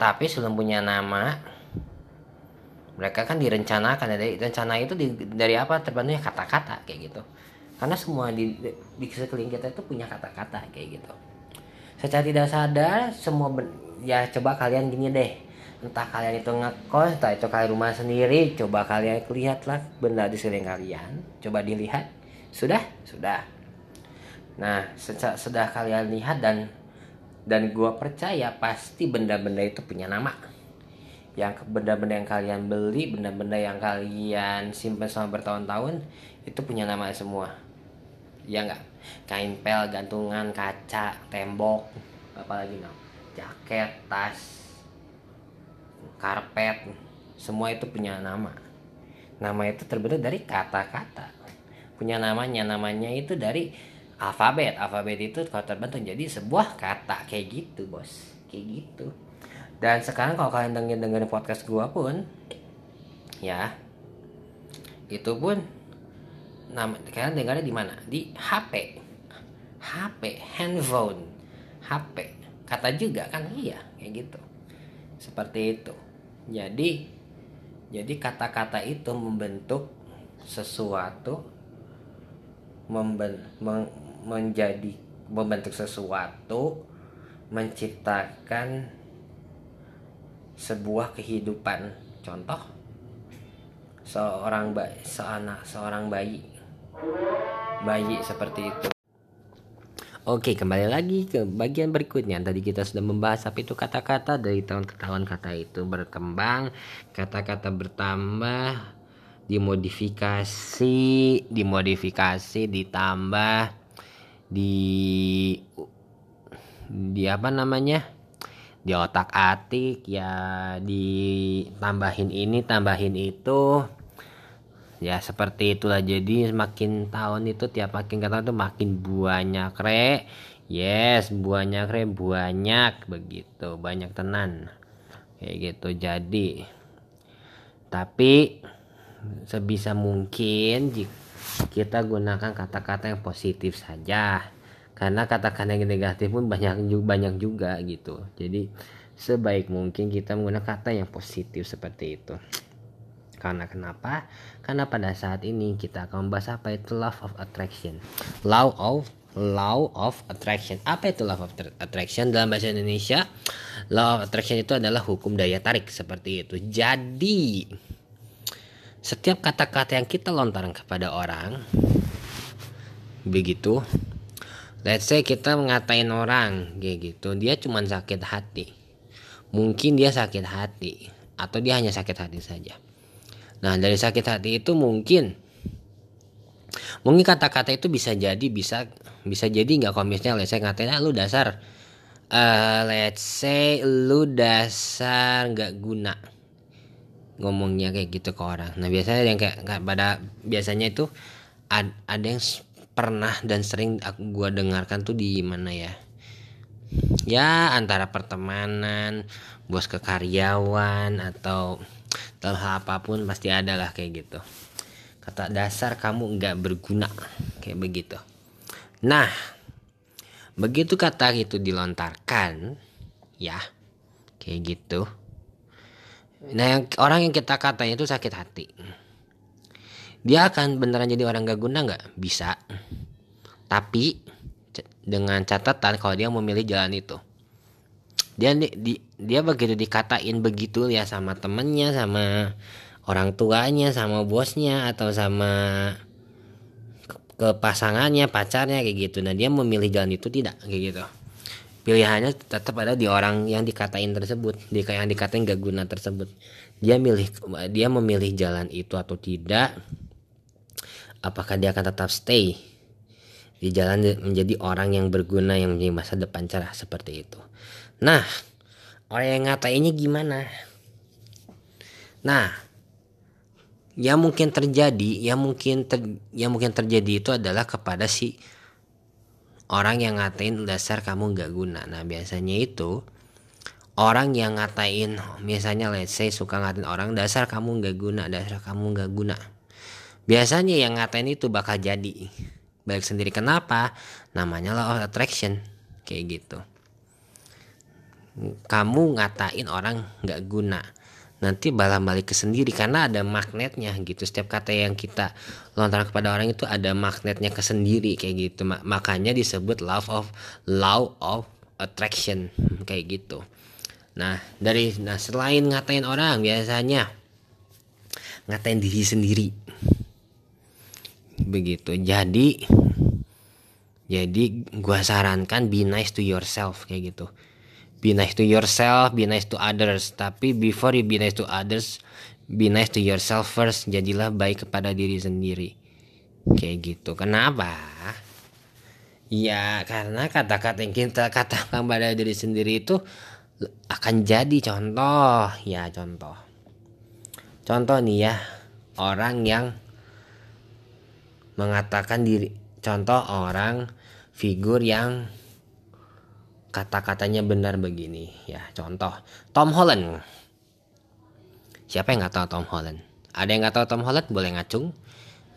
Tapi 0.00 0.24
sebelum 0.26 0.56
punya 0.56 0.80
nama 0.80 1.36
mereka 3.00 3.24
kan 3.24 3.40
direncanakan 3.40 4.16
dari 4.16 4.36
rencana 4.36 4.76
itu 4.76 4.92
di, 4.92 5.12
dari 5.16 5.56
apa? 5.56 5.80
Terbentuknya 5.80 6.20
kata-kata 6.20 6.84
kayak 6.84 7.12
gitu. 7.12 7.22
Karena 7.80 7.96
semua 7.96 8.28
di, 8.28 8.56
di 9.00 9.06
sekeliling 9.08 9.48
kita 9.48 9.72
itu 9.72 9.80
punya 9.80 10.04
kata-kata 10.04 10.68
kayak 10.68 11.00
gitu. 11.00 11.12
Secara 11.96 12.24
tidak 12.24 12.46
sadar 12.48 13.12
semua 13.12 13.48
ya 14.04 14.28
coba 14.28 14.56
kalian 14.56 14.92
gini 14.92 15.08
deh. 15.08 15.32
Entah 15.80 16.04
kalian 16.12 16.44
itu 16.44 16.52
ngekos 16.52 17.16
entah 17.16 17.32
itu 17.32 17.48
kalian 17.48 17.72
rumah 17.72 17.88
sendiri 17.96 18.52
coba 18.52 18.84
kalian 18.84 19.24
lihatlah 19.32 19.80
benda 19.96 20.28
di 20.28 20.36
sekeliling 20.36 20.68
kalian. 20.68 21.10
Coba 21.40 21.64
dilihat. 21.64 22.04
Sudah? 22.52 22.84
Sudah. 23.08 23.40
Nah 24.60 24.84
sudah 25.40 25.72
kalian 25.72 26.12
lihat 26.12 26.44
dan 26.44 26.68
dan 27.48 27.72
gue 27.72 27.90
percaya 27.96 28.52
pasti 28.60 29.08
benda-benda 29.08 29.64
itu 29.64 29.80
punya 29.84 30.08
nama. 30.10 30.32
Yang 31.38 31.64
benda-benda 31.70 32.20
yang 32.20 32.28
kalian 32.28 32.62
beli 32.68 33.14
benda-benda 33.16 33.56
yang 33.56 33.78
kalian 33.78 34.74
simpan 34.74 35.08
selama 35.08 35.40
bertahun-tahun 35.40 36.04
itu 36.44 36.60
punya 36.66 36.84
nama 36.84 37.08
semua. 37.14 37.54
Ya 38.44 38.66
enggak 38.66 38.82
kain 39.24 39.56
pel 39.64 39.88
gantungan 39.88 40.52
kaca 40.52 41.16
tembok 41.32 41.88
apalagi 42.36 42.76
no 42.84 42.92
jaket 43.32 43.88
tas 44.12 44.36
karpet 46.20 46.92
semua 47.40 47.72
itu 47.72 47.88
punya 47.88 48.20
nama. 48.20 48.52
Nama 49.40 49.62
itu 49.72 49.88
terbentuk 49.88 50.20
dari 50.20 50.44
kata-kata. 50.44 51.32
Punya 51.96 52.20
namanya 52.20 52.76
namanya 52.76 53.08
itu 53.08 53.32
dari 53.32 53.72
alfabet 54.20 54.76
alfabet 54.76 55.32
itu 55.32 55.40
kalau 55.48 55.64
terbentuk 55.64 56.04
jadi 56.04 56.28
sebuah 56.28 56.76
kata 56.76 57.24
kayak 57.24 57.46
gitu 57.48 57.88
bos. 57.88 58.36
Kayak 58.52 58.64
gitu. 58.68 59.06
Dan 59.80 60.04
sekarang 60.04 60.36
kalau 60.36 60.52
kalian 60.52 60.76
dengerin 60.76 61.00
dengerin 61.00 61.30
podcast 61.32 61.64
gua 61.64 61.88
pun 61.88 62.28
ya 63.40 63.72
itu 65.08 65.32
pun 65.40 65.56
nama 66.70 66.94
kalian 67.08 67.34
dengarnya 67.34 67.64
di 67.64 67.74
mana? 67.74 67.96
Di 68.04 68.30
HP 68.36 69.00
HP 69.80 70.22
handphone. 70.60 71.24
HP 71.80 72.16
kata 72.68 72.92
juga 73.00 73.24
kan? 73.32 73.48
Iya 73.56 73.80
kayak 73.96 74.12
gitu. 74.20 74.40
Seperti 75.16 75.80
itu. 75.80 75.94
Jadi 76.52 76.90
jadi 77.90 78.12
kata-kata 78.20 78.84
itu 78.84 79.10
membentuk 79.16 79.90
sesuatu 80.46 81.42
memben, 82.86 83.38
menjadi 84.24 84.92
membentuk 85.30 85.72
sesuatu 85.72 86.82
menciptakan 87.50 88.86
sebuah 90.54 91.16
kehidupan. 91.16 91.94
Contoh 92.20 92.60
seorang 94.04 94.76
bayi 94.76 94.98
seanak 95.06 95.64
seorang 95.64 96.12
bayi. 96.12 96.44
Bayi 97.80 98.20
seperti 98.20 98.68
itu. 98.68 98.88
Oke 100.28 100.52
kembali 100.52 100.84
lagi 100.84 101.24
ke 101.24 101.48
bagian 101.48 101.96
berikutnya. 101.96 102.44
Tadi 102.44 102.60
kita 102.60 102.84
sudah 102.84 103.00
membahas 103.00 103.48
apa 103.48 103.64
itu 103.64 103.72
kata-kata. 103.72 104.36
Dari 104.36 104.60
tahun 104.60 104.84
ke 104.84 105.00
tahun 105.00 105.24
kata 105.24 105.56
itu 105.56 105.88
berkembang 105.88 106.76
Kata-kata 107.16 107.72
bertambah 107.72 109.00
Dimodifikasi 109.48 111.00
Dimodifikasi 111.48 112.60
Ditambah 112.68 113.79
Di 114.50 114.74
Di 116.90 117.24
apa 117.30 117.48
namanya? 117.54 118.02
Di 118.82 118.92
otak 118.96 119.30
atik 119.30 120.02
Ya 120.10 120.32
Ditambahin 120.82 122.34
ini 122.34 122.66
Tambahin 122.66 123.14
itu. 123.14 123.86
Ya 125.00 125.22
seperti 125.22 125.78
itulah. 125.78 126.02
Jadi 126.02 126.50
semakin 126.50 127.08
tahun 127.08 127.48
itu 127.48 127.70
tiap 127.72 127.96
makin 127.96 128.20
kata 128.20 128.44
itu 128.44 128.52
makin 128.52 129.00
banyak 129.00 129.72
re. 129.80 130.28
Yes 130.68 131.30
banyak 131.30 131.86
re. 131.88 132.02
Banyak 132.04 133.06
begitu. 133.08 133.78
Banyak 133.80 134.12
tenan. 134.12 134.68
Kayak 135.40 135.56
gitu. 135.62 135.88
Jadi 135.96 136.48
tapi 137.90 138.62
sebisa 139.44 139.92
mungkin 139.98 140.94
kita 141.70 142.02
gunakan 142.04 142.52
kata-kata 142.52 143.12
yang 143.12 143.20
positif 143.24 143.78
saja 143.78 144.50
karena 144.94 145.24
kata-kata 145.24 145.72
yang 145.72 145.88
negatif 145.88 146.28
pun 146.28 146.46
banyak 146.46 146.86
banyak 147.00 147.40
juga 147.40 147.80
gitu 147.84 148.24
jadi 148.36 148.68
sebaik 149.16 149.68
mungkin 149.68 150.08
kita 150.08 150.36
menggunakan 150.36 150.64
kata 150.64 150.96
yang 150.96 151.08
positif 151.08 151.68
seperti 151.68 152.20
itu 152.20 152.36
karena 153.40 153.64
kenapa? 153.64 154.28
Karena 154.60 154.84
pada 154.92 155.16
saat 155.16 155.40
ini 155.48 155.74
kita 155.80 156.12
akan 156.12 156.28
membahas 156.28 156.60
apa 156.60 156.76
itu 156.76 156.92
love 156.92 157.16
of 157.24 157.32
attraction. 157.40 157.96
Law 158.44 158.76
of 158.76 159.08
law 159.32 159.88
of 159.96 160.20
attraction. 160.28 160.76
Apa 160.84 161.16
itu 161.16 161.24
law 161.24 161.40
of 161.40 161.48
attraction 161.80 162.36
dalam 162.36 162.52
bahasa 162.52 162.68
Indonesia? 162.68 163.24
Law 163.88 164.20
of 164.20 164.28
attraction 164.28 164.60
itu 164.60 164.76
adalah 164.76 165.00
hukum 165.00 165.40
daya 165.40 165.56
tarik 165.64 165.88
seperti 165.88 166.44
itu. 166.44 166.60
Jadi 166.60 167.64
setiap 169.00 169.40
kata-kata 169.40 169.96
yang 169.96 170.04
kita 170.04 170.28
lontarkan 170.28 170.76
kepada 170.76 171.12
orang 171.16 171.64
begitu 173.24 173.80
let's 174.84 175.08
say 175.08 175.20
kita 175.20 175.56
mengatain 175.56 176.08
orang 176.08 176.76
kayak 176.80 177.16
gitu 177.16 177.36
dia 177.36 177.56
cuma 177.56 177.84
sakit 177.84 178.20
hati. 178.24 178.66
Mungkin 179.50 179.98
dia 179.98 180.14
sakit 180.14 180.46
hati 180.46 181.10
atau 181.34 181.58
dia 181.58 181.76
hanya 181.80 181.90
sakit 181.90 182.16
hati 182.16 182.38
saja. 182.38 182.78
Nah 183.60 183.76
dari 183.76 183.98
sakit 183.98 184.24
hati 184.24 184.62
itu 184.62 184.72
mungkin 184.72 185.36
mungkin 187.02 187.24
kata-kata 187.26 187.74
itu 187.74 187.90
bisa 187.90 188.14
jadi 188.14 188.46
bisa 188.46 188.86
bisa 189.26 189.50
jadi 189.50 189.68
nggak 189.68 189.92
komisnya 189.92 190.38
let's 190.38 190.54
say 190.54 190.62
ngatain 190.62 190.92
ah, 190.92 191.02
lu 191.02 191.10
dasar. 191.12 191.60
Uh, 192.30 192.86
let's 192.86 193.26
say 193.26 193.82
lu 193.82 194.22
dasar 194.22 195.50
nggak 195.50 195.82
guna 195.82 196.14
ngomongnya 197.40 197.90
kayak 197.90 198.12
gitu 198.12 198.36
ke 198.36 198.42
orang. 198.44 198.76
Nah 198.76 198.92
biasanya 198.92 199.22
yang 199.24 199.40
kayak, 199.40 199.64
pada 199.82 200.20
biasanya 200.44 200.92
itu 200.92 201.08
ad, 201.72 201.90
ada 202.04 202.26
yang 202.28 202.42
pernah 202.92 203.32
dan 203.42 203.64
sering 203.64 203.96
aku 204.04 204.30
gua 204.30 204.52
dengarkan 204.52 205.02
tuh 205.02 205.16
di 205.16 205.40
mana 205.40 205.72
ya? 205.72 205.92
Ya 207.24 207.72
antara 207.72 208.12
pertemanan 208.12 209.24
bos 209.70 209.86
ke 209.88 210.02
karyawan 210.02 211.22
atau 211.22 211.80
dalam 212.42 212.58
hal 212.58 212.82
apa 212.82 213.00
pun 213.00 213.22
pasti 213.24 213.48
ada 213.48 213.78
lah 213.78 213.94
kayak 213.96 214.10
gitu. 214.26 214.38
Kata 215.22 215.48
dasar 215.48 215.96
kamu 215.96 216.36
nggak 216.36 216.56
berguna 216.58 217.08
kayak 217.62 217.78
begitu. 217.78 218.18
Nah 219.06 219.30
begitu 220.58 220.98
kata 220.98 221.32
itu 221.32 221.56
dilontarkan 221.56 222.76
ya 223.40 223.56
kayak 224.36 224.60
gitu 224.76 225.08
nah 226.40 226.66
yang 226.76 226.88
orang 226.96 227.28
yang 227.28 227.34
kita 227.36 227.60
katanya 227.60 228.00
itu 228.00 228.08
sakit 228.08 228.32
hati. 228.32 228.66
Dia 230.20 230.48
akan 230.52 230.80
beneran 230.80 231.08
jadi 231.08 231.24
orang 231.28 231.48
gak 231.48 231.60
guna 231.60 231.84
nggak? 231.84 232.16
Bisa. 232.16 232.56
Tapi 233.68 234.20
dengan 235.04 235.40
catatan 235.44 235.96
kalau 235.96 236.14
dia 236.16 236.28
memilih 236.28 236.64
jalan 236.64 236.96
itu. 236.96 237.16
Dia 238.40 238.56
di, 238.56 238.96
dia 239.20 239.40
begitu 239.44 239.76
dikatain 239.76 240.40
begitu 240.40 240.88
ya 240.88 241.04
sama 241.04 241.36
temennya 241.36 241.92
sama 241.92 242.56
orang 243.04 243.36
tuanya 243.36 243.92
sama 243.92 244.24
bosnya 244.24 244.88
atau 244.88 245.12
sama 245.12 245.52
ke, 247.36 247.52
pasangannya 247.60 248.28
pacarnya 248.32 248.80
kayak 248.80 249.12
gitu. 249.12 249.18
Nah 249.20 249.36
dia 249.36 249.52
memilih 249.52 249.92
jalan 249.92 250.16
itu 250.16 250.32
tidak 250.32 250.56
kayak 250.64 250.82
gitu 250.92 251.04
pilihannya 251.82 252.36
tetap 252.36 252.74
ada 252.80 252.94
di 252.94 253.08
orang 253.08 253.48
yang 253.48 253.64
dikatain 253.64 254.12
tersebut. 254.12 254.56
Di 254.68 254.84
yang 254.84 255.08
dikatain 255.08 255.48
gak 255.48 255.60
guna 255.60 255.84
tersebut. 255.88 256.28
Dia 256.80 256.96
milih 256.96 257.28
dia 257.72 257.88
memilih 257.92 258.32
jalan 258.36 258.68
itu 258.72 258.96
atau 258.96 259.16
tidak 259.16 259.76
apakah 261.20 261.60
dia 261.60 261.72
akan 261.76 261.84
tetap 261.92 262.08
stay 262.08 262.56
di 263.60 263.68
jalan 263.68 264.16
menjadi 264.24 264.56
orang 264.64 264.96
yang 264.96 265.12
berguna 265.12 265.60
yang 265.60 265.76
menjadi 265.76 265.92
masa 265.92 266.14
depan 266.16 266.48
cerah 266.48 266.72
seperti 266.72 267.28
itu. 267.28 267.40
Nah, 268.00 268.24
orang 269.12 269.28
yang 269.28 269.42
ngatainnya 269.52 269.92
gimana? 269.92 270.48
Nah, 272.24 272.48
yang 274.00 274.16
mungkin 274.16 274.48
terjadi, 274.48 275.20
yang 275.20 275.36
mungkin 275.36 275.84
ter, 275.84 276.00
yang 276.32 276.48
mungkin 276.48 276.72
terjadi 276.72 277.12
itu 277.20 277.30
adalah 277.36 277.68
kepada 277.68 278.08
si 278.08 278.40
orang 279.70 280.02
yang 280.02 280.18
ngatain 280.18 280.66
dasar 280.66 281.00
kamu 281.00 281.32
nggak 281.38 281.50
guna. 281.54 281.86
Nah, 281.86 282.02
biasanya 282.02 282.58
itu 282.58 283.06
orang 283.94 284.34
yang 284.34 284.58
ngatain, 284.58 285.16
misalnya 285.46 285.94
let's 285.94 286.12
say 286.12 286.34
suka 286.34 286.58
ngatain 286.58 286.84
orang 286.84 287.14
dasar 287.14 287.46
kamu 287.46 287.80
nggak 287.80 287.96
guna, 287.96 288.26
dasar 288.26 288.58
kamu 288.58 288.98
nggak 288.98 289.10
guna. 289.14 289.36
Biasanya 290.26 290.74
yang 290.74 290.98
ngatain 290.98 291.30
itu 291.30 291.46
bakal 291.48 291.78
jadi. 291.78 292.28
Balik 292.82 293.06
sendiri 293.06 293.30
kenapa? 293.30 293.94
Namanya 294.34 294.74
law 294.74 294.86
of 294.98 295.06
attraction 295.06 295.62
kayak 296.02 296.26
gitu 296.26 296.58
kamu 298.66 299.18
ngatain 299.18 299.66
orang 299.68 300.06
nggak 300.24 300.40
guna 300.48 300.80
nanti 301.40 301.72
balah 301.72 301.98
balik 302.04 302.30
ke 302.30 302.34
sendiri 302.36 302.68
karena 302.70 303.08
ada 303.08 303.24
magnetnya 303.24 303.96
gitu. 304.04 304.28
Setiap 304.28 304.52
kata 304.52 304.76
yang 304.76 304.92
kita 304.92 305.32
lontarkan 305.74 306.12
kepada 306.12 306.36
orang 306.36 306.52
itu 306.52 306.68
ada 306.68 306.92
magnetnya 306.92 307.48
ke 307.48 307.64
sendiri 307.64 308.14
kayak 308.20 308.36
gitu. 308.36 308.68
Makanya 308.68 309.32
disebut 309.32 309.80
love 309.80 310.08
of 310.12 310.28
law 310.68 311.16
of 311.24 311.48
attraction 311.80 312.52
kayak 312.84 313.08
gitu. 313.08 313.40
Nah 314.20 314.36
dari 314.60 314.92
nah 315.00 315.16
selain 315.16 315.64
ngatain 315.64 316.04
orang 316.04 316.44
biasanya 316.44 317.08
ngatain 318.44 318.78
diri 318.84 319.02
sendiri. 319.02 319.48
Begitu. 321.40 321.96
Jadi 321.96 322.68
jadi 324.12 324.44
gua 324.76 325.00
sarankan 325.00 325.72
be 325.72 325.88
nice 325.88 326.12
to 326.12 326.20
yourself 326.20 326.84
kayak 326.84 327.16
gitu 327.16 327.32
be 328.00 328.16
nice 328.16 328.32
to 328.36 328.44
yourself 328.44 329.12
be 329.12 329.28
nice 329.28 329.46
to 329.46 329.56
others. 329.60 330.12
Tapi 330.16 330.56
before 330.56 330.96
you 330.96 331.04
be 331.04 331.20
nice 331.20 331.36
to 331.36 331.46
others 331.46 332.00
be 332.50 332.66
nice 332.66 332.90
to 332.90 333.00
yourself 333.00 333.46
first. 333.46 333.86
Jadilah 333.86 334.34
baik 334.34 334.66
kepada 334.66 334.90
diri 334.90 335.20
sendiri. 335.20 335.76
Kayak 336.56 336.76
gitu. 336.82 337.14
Kenapa? 337.14 337.70
Ya 339.30 339.86
karena 339.86 340.26
kata-kata 340.26 340.82
yang 340.82 340.90
kita 340.90 341.30
katakan 341.30 341.86
pada 341.86 342.10
diri 342.18 342.34
sendiri 342.34 342.82
itu 342.82 342.98
akan 343.86 344.26
jadi 344.26 344.58
contoh. 344.58 345.46
Ya 345.62 345.86
contoh. 345.94 346.34
Contoh 347.62 348.02
nih 348.02 348.18
ya 348.26 348.34
orang 348.98 349.46
yang 349.46 349.78
mengatakan 351.54 352.26
diri 352.26 352.50
contoh 352.80 353.20
orang 353.28 353.92
figur 354.32 354.80
yang 354.80 355.28
kata-katanya 356.70 357.42
benar 357.42 357.74
begini 357.76 358.30
ya 358.46 358.62
contoh 358.74 359.10
Tom 359.50 359.74
Holland. 359.74 360.22
Siapa 361.90 362.14
yang 362.14 362.22
nggak 362.22 362.34
tahu 362.34 362.46
Tom 362.46 362.66
Holland? 362.70 363.02
Ada 363.34 363.50
yang 363.50 363.60
nggak 363.66 363.74
tahu 363.74 363.86
Tom 363.90 364.02
Holland? 364.06 364.30
Boleh 364.30 364.54
ngacung? 364.54 364.94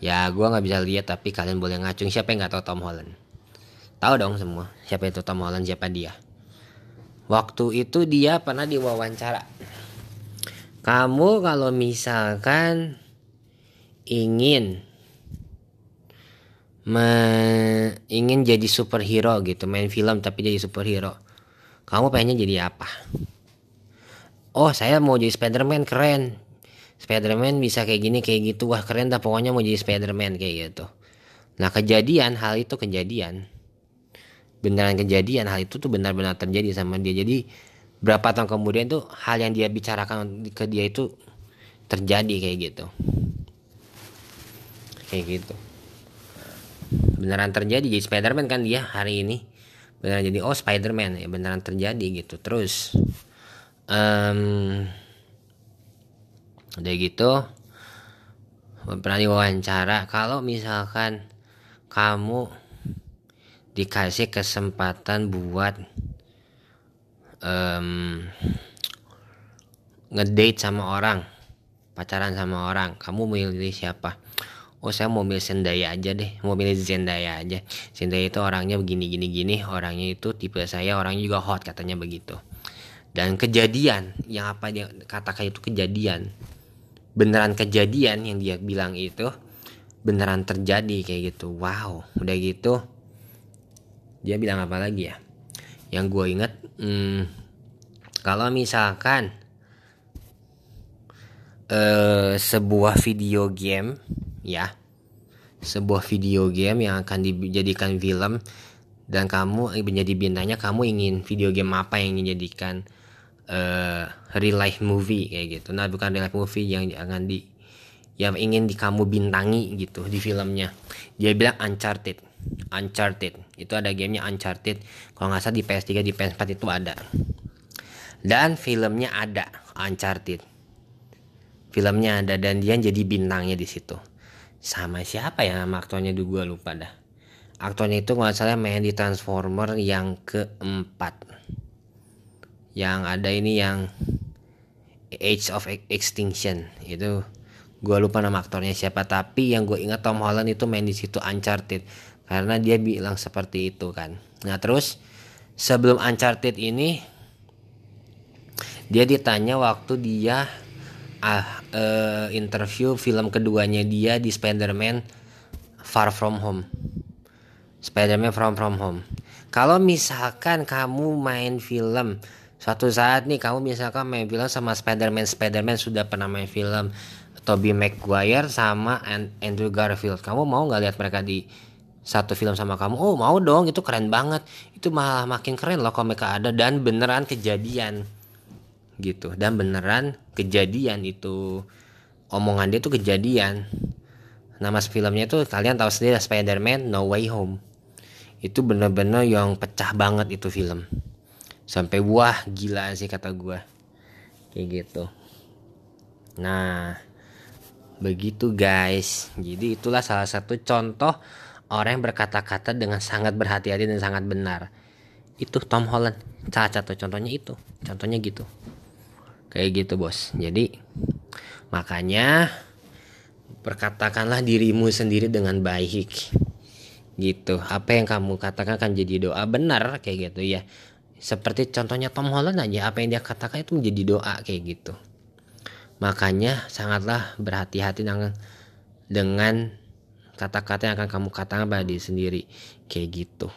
Ya 0.02 0.26
gue 0.34 0.42
nggak 0.42 0.66
bisa 0.66 0.78
lihat 0.82 1.06
tapi 1.08 1.30
kalian 1.30 1.62
boleh 1.62 1.78
ngacung. 1.78 2.10
Siapa 2.10 2.34
yang 2.34 2.42
nggak 2.42 2.54
tahu 2.58 2.64
Tom 2.66 2.82
Holland? 2.82 3.14
Tahu 4.02 4.14
dong 4.20 4.36
semua 4.36 4.68
siapa 4.90 5.08
itu 5.08 5.22
Tom 5.22 5.46
Holland 5.46 5.64
siapa 5.64 5.88
dia? 5.88 6.12
Waktu 7.32 7.86
itu 7.88 8.04
dia 8.04 8.42
pernah 8.44 8.68
diwawancara. 8.68 9.46
Kamu 10.84 11.40
kalau 11.40 11.72
misalkan 11.72 13.00
ingin 14.04 14.84
me 16.84 17.08
ingin 18.12 18.44
jadi 18.44 18.68
superhero 18.68 19.40
gitu 19.48 19.72
main 19.72 19.88
film 19.88 20.20
tapi 20.20 20.44
jadi 20.44 20.60
superhero. 20.60 21.16
Kamu 21.88 22.12
pengennya 22.12 22.36
jadi 22.44 22.68
apa? 22.68 22.88
Oh 24.56 24.72
saya 24.76 25.00
mau 25.00 25.16
jadi 25.16 25.32
Spiderman 25.32 25.88
keren. 25.88 26.36
Spiderman 27.00 27.60
bisa 27.60 27.88
kayak 27.88 28.02
gini 28.04 28.20
kayak 28.20 28.56
gitu. 28.56 28.72
Wah 28.72 28.84
keren 28.84 29.08
dah 29.12 29.24
pokoknya 29.24 29.56
mau 29.56 29.64
jadi 29.64 29.80
Spiderman 29.80 30.36
kayak 30.36 30.56
gitu. 30.72 30.86
Nah 31.60 31.72
kejadian 31.72 32.36
hal 32.40 32.60
itu 32.60 32.76
kejadian. 32.76 33.48
Beneran 34.64 34.96
kejadian 35.00 35.48
hal 35.48 35.64
itu 35.64 35.80
tuh 35.80 35.92
benar-benar 35.92 36.36
terjadi 36.36 36.72
sama 36.76 37.00
dia. 37.00 37.16
Jadi 37.16 37.48
berapa 38.04 38.36
tahun 38.36 38.48
kemudian 38.52 38.92
tuh 38.92 39.08
hal 39.24 39.40
yang 39.40 39.56
dia 39.56 39.72
bicarakan 39.72 40.52
ke 40.52 40.68
dia 40.68 40.88
itu 40.88 41.12
terjadi 41.88 42.36
kayak 42.44 42.58
gitu. 42.60 42.86
Kayak 45.08 45.26
gitu 45.40 45.56
beneran 47.24 47.56
terjadi. 47.56 47.88
Jadi 47.88 48.04
Spiderman 48.04 48.52
kan 48.52 48.68
dia 48.68 48.84
hari 48.84 49.24
ini 49.24 49.48
beneran 50.04 50.28
jadi 50.28 50.40
oh 50.44 50.52
Spiderman 50.52 51.16
ya 51.16 51.32
beneran 51.32 51.64
terjadi 51.64 52.04
gitu. 52.20 52.36
Terus 52.44 52.92
um, 53.88 54.84
udah 56.76 56.94
gitu 57.00 57.32
pernah 59.00 59.16
diwawancara 59.16 60.12
kalau 60.12 60.44
misalkan 60.44 61.24
kamu 61.88 62.52
dikasih 63.74 64.28
kesempatan 64.28 65.32
buat 65.32 65.80
um, 67.40 68.22
ngedate 70.14 70.60
sama 70.62 70.94
orang 70.94 71.26
pacaran 71.94 72.34
sama 72.34 72.70
orang 72.70 72.98
kamu 72.98 73.30
milih 73.30 73.74
siapa 73.74 74.18
oh 74.84 74.92
saya 74.92 75.08
mau 75.08 75.24
milih 75.24 75.40
Zendaya 75.40 75.96
aja 75.96 76.12
deh. 76.12 76.36
Mau 76.44 76.60
milih 76.60 76.76
Zendaya 76.76 77.40
aja. 77.40 77.64
Zendaya 77.96 78.28
itu 78.28 78.44
orangnya 78.44 78.76
begini 78.76 79.08
gini 79.08 79.32
gini. 79.32 79.56
Orangnya 79.64 80.12
itu 80.12 80.36
tipe 80.36 80.60
saya 80.68 81.00
orangnya 81.00 81.24
juga 81.24 81.40
hot 81.40 81.64
katanya 81.64 81.96
begitu. 81.96 82.36
Dan 83.16 83.40
kejadian 83.40 84.12
yang 84.28 84.52
apa 84.52 84.76
dia 84.76 84.92
katakan 85.08 85.48
itu 85.48 85.64
kejadian. 85.64 86.36
Beneran 87.16 87.56
kejadian 87.56 88.28
yang 88.28 88.38
dia 88.44 88.60
bilang 88.60 89.00
itu 89.00 89.32
beneran 90.04 90.44
terjadi 90.44 91.08
kayak 91.08 91.22
gitu. 91.32 91.56
Wow 91.56 92.04
udah 92.20 92.36
gitu. 92.36 92.84
Dia 94.20 94.36
bilang 94.36 94.60
apa 94.60 94.84
lagi 94.84 95.08
ya? 95.08 95.16
Yang 95.96 96.06
gue 96.12 96.26
inget 96.28 96.52
hmm, 96.82 97.22
kalau 98.20 98.52
misalkan 98.52 99.32
uh, 101.72 102.36
sebuah 102.36 103.00
video 103.00 103.48
game 103.54 103.96
ya. 104.44 104.76
Sebuah 105.64 106.04
video 106.04 106.52
game 106.52 106.86
yang 106.86 107.02
akan 107.08 107.24
dijadikan 107.24 107.96
film 107.96 108.44
dan 109.08 109.28
kamu 109.28 109.80
menjadi 109.84 110.14
bintangnya 110.16 110.60
kamu 110.60 110.88
ingin 110.96 111.14
video 111.24 111.52
game 111.52 111.72
apa 111.76 112.00
yang 112.00 112.20
ingin 112.20 112.36
dijadikan 112.36 112.76
uh, 113.48 114.08
real 114.36 114.60
life 114.60 114.80
movie 114.84 115.32
kayak 115.32 115.60
gitu. 115.60 115.72
Nah 115.72 115.88
bukan 115.88 116.12
real 116.12 116.28
life 116.28 116.36
movie 116.36 116.68
yang 116.68 116.92
akan 116.92 117.28
di 117.28 117.48
yang 118.14 118.38
ingin 118.38 118.70
di 118.70 118.78
kamu 118.78 119.10
bintangi 119.10 119.74
gitu 119.80 120.06
di 120.06 120.22
filmnya. 120.22 120.70
Dia 121.18 121.34
bilang 121.34 121.58
Uncharted. 121.58 122.22
Uncharted. 122.70 123.34
Itu 123.58 123.74
ada 123.74 123.90
gamenya 123.96 124.28
Uncharted. 124.28 124.84
Kalau 125.18 125.34
nggak 125.34 125.42
salah 125.42 125.56
di 125.58 125.64
PS3 125.66 125.90
di 126.06 126.14
PS4 126.14 126.42
itu 126.54 126.68
ada. 126.70 126.94
Dan 128.22 128.56
filmnya 128.56 129.16
ada 129.16 129.50
Uncharted. 129.80 130.46
Filmnya 131.74 132.22
ada 132.22 132.38
dan 132.38 132.62
dia 132.62 132.78
jadi 132.78 133.02
bintangnya 133.02 133.58
di 133.58 133.66
situ 133.66 134.13
sama 134.64 135.04
siapa 135.04 135.44
ya 135.44 135.60
nama 135.60 135.84
aktornya? 135.84 136.16
Dulu 136.16 136.40
gue 136.40 136.44
lupa 136.56 136.72
dah. 136.72 136.88
Aktornya 137.60 138.00
itu 138.00 138.16
nggak 138.16 138.32
salah 138.32 138.56
main 138.56 138.80
di 138.80 138.96
Transformer 138.96 139.76
yang 139.76 140.16
keempat. 140.24 141.28
Yang 142.72 143.00
ada 143.04 143.30
ini 143.30 143.60
yang 143.60 143.92
Age 145.12 145.52
of 145.52 145.68
Extinction. 145.92 146.72
Itu 146.88 147.28
gue 147.84 147.98
lupa 148.00 148.24
nama 148.24 148.40
aktornya 148.40 148.72
siapa 148.72 149.04
tapi 149.04 149.52
yang 149.52 149.68
gue 149.68 149.76
ingat 149.84 150.00
Tom 150.00 150.24
Holland 150.24 150.48
itu 150.48 150.64
main 150.64 150.88
di 150.88 150.96
situ 150.96 151.20
Uncharted 151.20 151.84
karena 152.24 152.56
dia 152.56 152.80
bilang 152.80 153.20
seperti 153.20 153.76
itu 153.76 153.92
kan. 153.92 154.16
Nah 154.48 154.56
terus 154.64 155.04
sebelum 155.60 156.00
Uncharted 156.00 156.56
ini 156.56 157.04
dia 158.88 159.04
ditanya 159.04 159.60
waktu 159.60 160.00
dia 160.00 160.48
ah 161.24 161.64
uh, 161.72 162.28
interview 162.36 163.00
film 163.00 163.32
keduanya 163.32 163.88
dia 163.88 164.20
di 164.20 164.28
Spider-Man 164.28 165.00
Far 165.80 166.12
From 166.12 166.44
Home. 166.44 166.68
Spider-Man 167.80 168.36
Far 168.36 168.52
From 168.52 168.76
Home. 168.76 169.00
Kalau 169.48 169.80
misalkan 169.80 170.68
kamu 170.68 171.16
main 171.16 171.64
film 171.64 172.20
suatu 172.60 172.92
saat 172.92 173.24
nih 173.24 173.40
kamu 173.40 173.64
misalkan 173.64 174.04
main 174.04 174.28
film 174.28 174.44
sama 174.52 174.76
Spider-Man 174.76 175.24
Spider-Man 175.24 175.80
sudah 175.80 176.12
pernah 176.12 176.28
main 176.28 176.52
film 176.52 176.92
Tobey 177.44 177.72
Maguire 177.72 178.52
sama 178.52 179.00
Andrew 179.40 179.72
Garfield. 179.72 180.20
Kamu 180.20 180.44
mau 180.44 180.68
nggak 180.68 180.82
lihat 180.84 180.96
mereka 181.00 181.24
di 181.24 181.48
satu 182.04 182.36
film 182.36 182.56
sama 182.56 182.76
kamu? 182.76 183.00
Oh 183.00 183.16
mau 183.16 183.40
dong 183.40 183.72
itu 183.72 183.80
keren 183.80 184.12
banget. 184.12 184.44
Itu 184.76 184.92
malah 184.92 185.24
makin 185.24 185.56
keren 185.56 185.80
loh 185.80 185.96
kalau 185.96 186.12
mereka 186.12 186.36
ada 186.36 186.52
dan 186.52 186.84
beneran 186.84 187.24
kejadian 187.24 188.04
gitu. 189.02 189.34
Dan 189.34 189.58
beneran 189.58 190.18
kejadian 190.38 191.06
itu. 191.06 191.66
Omongan 192.34 192.74
dia 192.74 192.82
tuh 192.82 192.98
kejadian. 192.98 193.70
Nama 194.58 194.80
filmnya 194.82 195.30
itu 195.30 195.46
kalian 195.46 195.78
tahu 195.78 195.90
sendiri 195.94 196.18
Spider-Man 196.18 196.90
No 196.90 197.06
Way 197.06 197.30
Home. 197.30 197.62
Itu 198.42 198.66
bener-bener 198.66 199.24
yang 199.30 199.54
pecah 199.56 199.94
banget 199.94 200.34
itu 200.34 200.50
film. 200.50 200.90
Sampai 201.64 202.02
wah 202.02 202.44
gila 202.50 202.92
sih 202.98 203.08
kata 203.08 203.32
gue 203.32 203.58
kayak 204.52 204.68
gitu. 204.70 205.04
Nah 206.42 206.98
begitu 208.02 208.52
guys. 208.52 209.30
Jadi 209.38 209.78
itulah 209.78 210.02
salah 210.02 210.28
satu 210.28 210.58
contoh 210.60 211.14
orang 211.70 212.02
yang 212.02 212.04
berkata-kata 212.04 212.74
dengan 212.74 212.98
sangat 212.98 213.38
berhati-hati 213.38 213.86
dan 213.86 214.02
sangat 214.02 214.26
benar. 214.26 214.74
Itu 215.38 215.62
Tom 215.64 215.86
Holland. 215.86 216.18
Salah 216.50 216.82
satu 216.82 216.98
contohnya 216.98 217.30
itu. 217.30 217.54
Contohnya 217.86 218.18
gitu 218.18 218.44
kayak 219.54 219.86
gitu 219.86 220.02
bos. 220.02 220.34
Jadi 220.34 220.82
makanya 221.70 222.50
perkatakanlah 223.62 224.42
dirimu 224.42 224.90
sendiri 224.90 225.30
dengan 225.30 225.62
baik. 225.62 226.12
Gitu. 227.14 227.62
Apa 227.62 227.94
yang 227.94 228.10
kamu 228.10 228.42
katakan 228.42 228.82
akan 228.82 228.98
jadi 228.98 229.30
doa. 229.30 229.46
Benar 229.46 230.02
kayak 230.02 230.34
gitu 230.34 230.42
ya. 230.42 230.66
Seperti 231.22 231.72
contohnya 231.72 232.12
Tom 232.12 232.34
Holland 232.34 232.60
aja 232.60 232.92
apa 232.92 233.00
yang 233.00 233.16
dia 233.16 233.24
katakan 233.24 233.64
itu 233.64 233.78
menjadi 233.80 234.02
doa 234.18 234.34
kayak 234.44 234.62
gitu. 234.66 234.94
Makanya 236.04 236.68
sangatlah 236.68 237.38
berhati-hati 237.40 238.04
dengan 239.08 239.56
kata-kata 240.36 240.90
yang 240.90 240.96
akan 240.98 241.08
kamu 241.08 241.30
katakan 241.30 241.70
pada 241.70 241.86
diri 241.86 242.02
sendiri 242.02 242.42
kayak 242.94 243.26
gitu. 243.26 243.50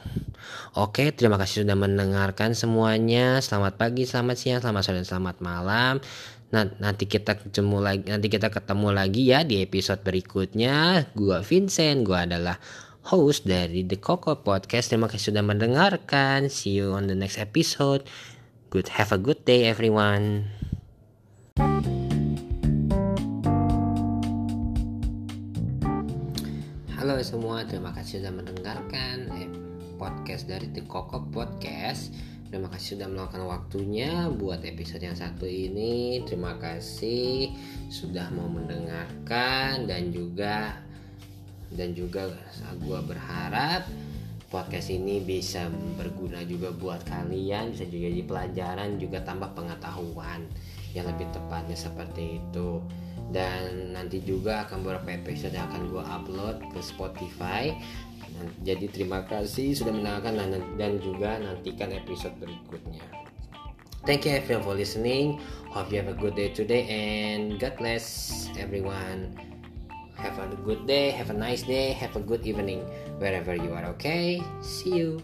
Oke 0.72 1.12
terima 1.12 1.36
kasih 1.36 1.68
sudah 1.68 1.76
mendengarkan 1.76 2.56
semuanya. 2.56 3.36
Selamat 3.44 3.76
pagi 3.76 4.08
selamat 4.08 4.36
siang 4.40 4.60
selamat 4.64 4.82
sore 4.88 5.04
selamat 5.04 5.36
malam. 5.44 6.00
Nah, 6.46 6.64
nanti 6.80 7.04
kita 7.04 7.36
ketemu 7.36 7.84
lagi 7.84 8.04
nanti 8.08 8.32
kita 8.32 8.48
ketemu 8.48 8.88
lagi 8.96 9.28
ya 9.28 9.44
di 9.44 9.60
episode 9.60 10.00
berikutnya. 10.00 11.04
Gua 11.12 11.44
Vincent 11.44 12.08
gua 12.08 12.24
adalah 12.24 12.56
host 13.12 13.44
dari 13.44 13.84
The 13.84 14.00
Coco 14.00 14.40
Podcast. 14.40 14.88
Terima 14.88 15.12
kasih 15.12 15.36
sudah 15.36 15.44
mendengarkan. 15.44 16.48
See 16.48 16.80
you 16.80 16.96
on 16.96 17.12
the 17.12 17.18
next 17.18 17.36
episode. 17.36 18.08
Good 18.72 18.96
have 18.96 19.12
a 19.12 19.20
good 19.20 19.44
day 19.44 19.68
everyone 19.68 20.48
Halo 26.96 27.20
semua, 27.20 27.60
terima 27.68 27.92
kasih 27.92 28.24
sudah 28.24 28.32
mendengarkan 28.32 29.28
eh, 29.36 29.52
podcast 30.00 30.48
dari 30.48 30.72
The 30.72 30.88
Koko 30.88 31.28
Podcast. 31.28 32.08
Terima 32.48 32.72
kasih 32.72 32.96
sudah 32.96 33.12
meluangkan 33.12 33.44
waktunya 33.44 34.32
buat 34.32 34.64
episode 34.64 35.04
yang 35.04 35.12
satu 35.12 35.44
ini. 35.44 36.24
Terima 36.24 36.56
kasih 36.56 37.52
sudah 37.92 38.32
mau 38.32 38.48
mendengarkan 38.48 39.84
dan 39.84 40.08
juga 40.08 40.80
dan 41.68 41.92
juga 41.92 42.32
gue 42.80 43.00
berharap 43.04 43.84
podcast 44.48 44.88
ini 44.88 45.20
bisa 45.20 45.68
berguna 46.00 46.48
juga 46.48 46.72
buat 46.72 47.04
kalian, 47.04 47.76
bisa 47.76 47.84
juga 47.92 48.08
jadi 48.08 48.24
pelajaran 48.24 48.96
juga 48.96 49.20
tambah 49.20 49.52
pengetahuan 49.52 50.48
yang 50.96 51.04
lebih 51.12 51.28
tepatnya 51.28 51.76
seperti 51.76 52.40
itu 52.40 52.80
dan 53.34 53.94
nanti 53.94 54.22
juga 54.22 54.66
akan 54.68 54.86
beberapa 54.86 55.18
episode 55.18 55.54
yang 55.54 55.66
akan 55.72 55.82
gue 55.90 56.04
upload 56.04 56.56
ke 56.70 56.80
Spotify. 56.82 57.74
Jadi 58.62 58.92
terima 58.92 59.24
kasih 59.24 59.72
sudah 59.72 59.96
mendengarkan 59.96 60.60
dan 60.76 61.00
juga 61.00 61.40
nantikan 61.40 61.94
episode 61.94 62.36
berikutnya. 62.36 63.02
Thank 64.06 64.28
you 64.28 64.38
everyone 64.38 64.62
for 64.62 64.76
listening. 64.76 65.42
Hope 65.74 65.90
you 65.90 65.98
have 65.98 66.12
a 66.12 66.16
good 66.16 66.38
day 66.38 66.54
today 66.54 66.86
and 66.86 67.58
God 67.58 67.74
bless 67.80 68.46
everyone. 68.54 69.34
Have 70.16 70.40
a 70.40 70.48
good 70.64 70.88
day 70.88 71.12
have 71.12 71.28
a 71.28 71.36
nice 71.36 71.60
day 71.62 71.92
have 71.92 72.16
a 72.16 72.24
good 72.24 72.48
evening 72.48 72.80
wherever 73.20 73.52
you 73.52 73.76
are 73.76 73.84
okay? 73.92 74.40
See 74.64 74.96
you 74.96 75.20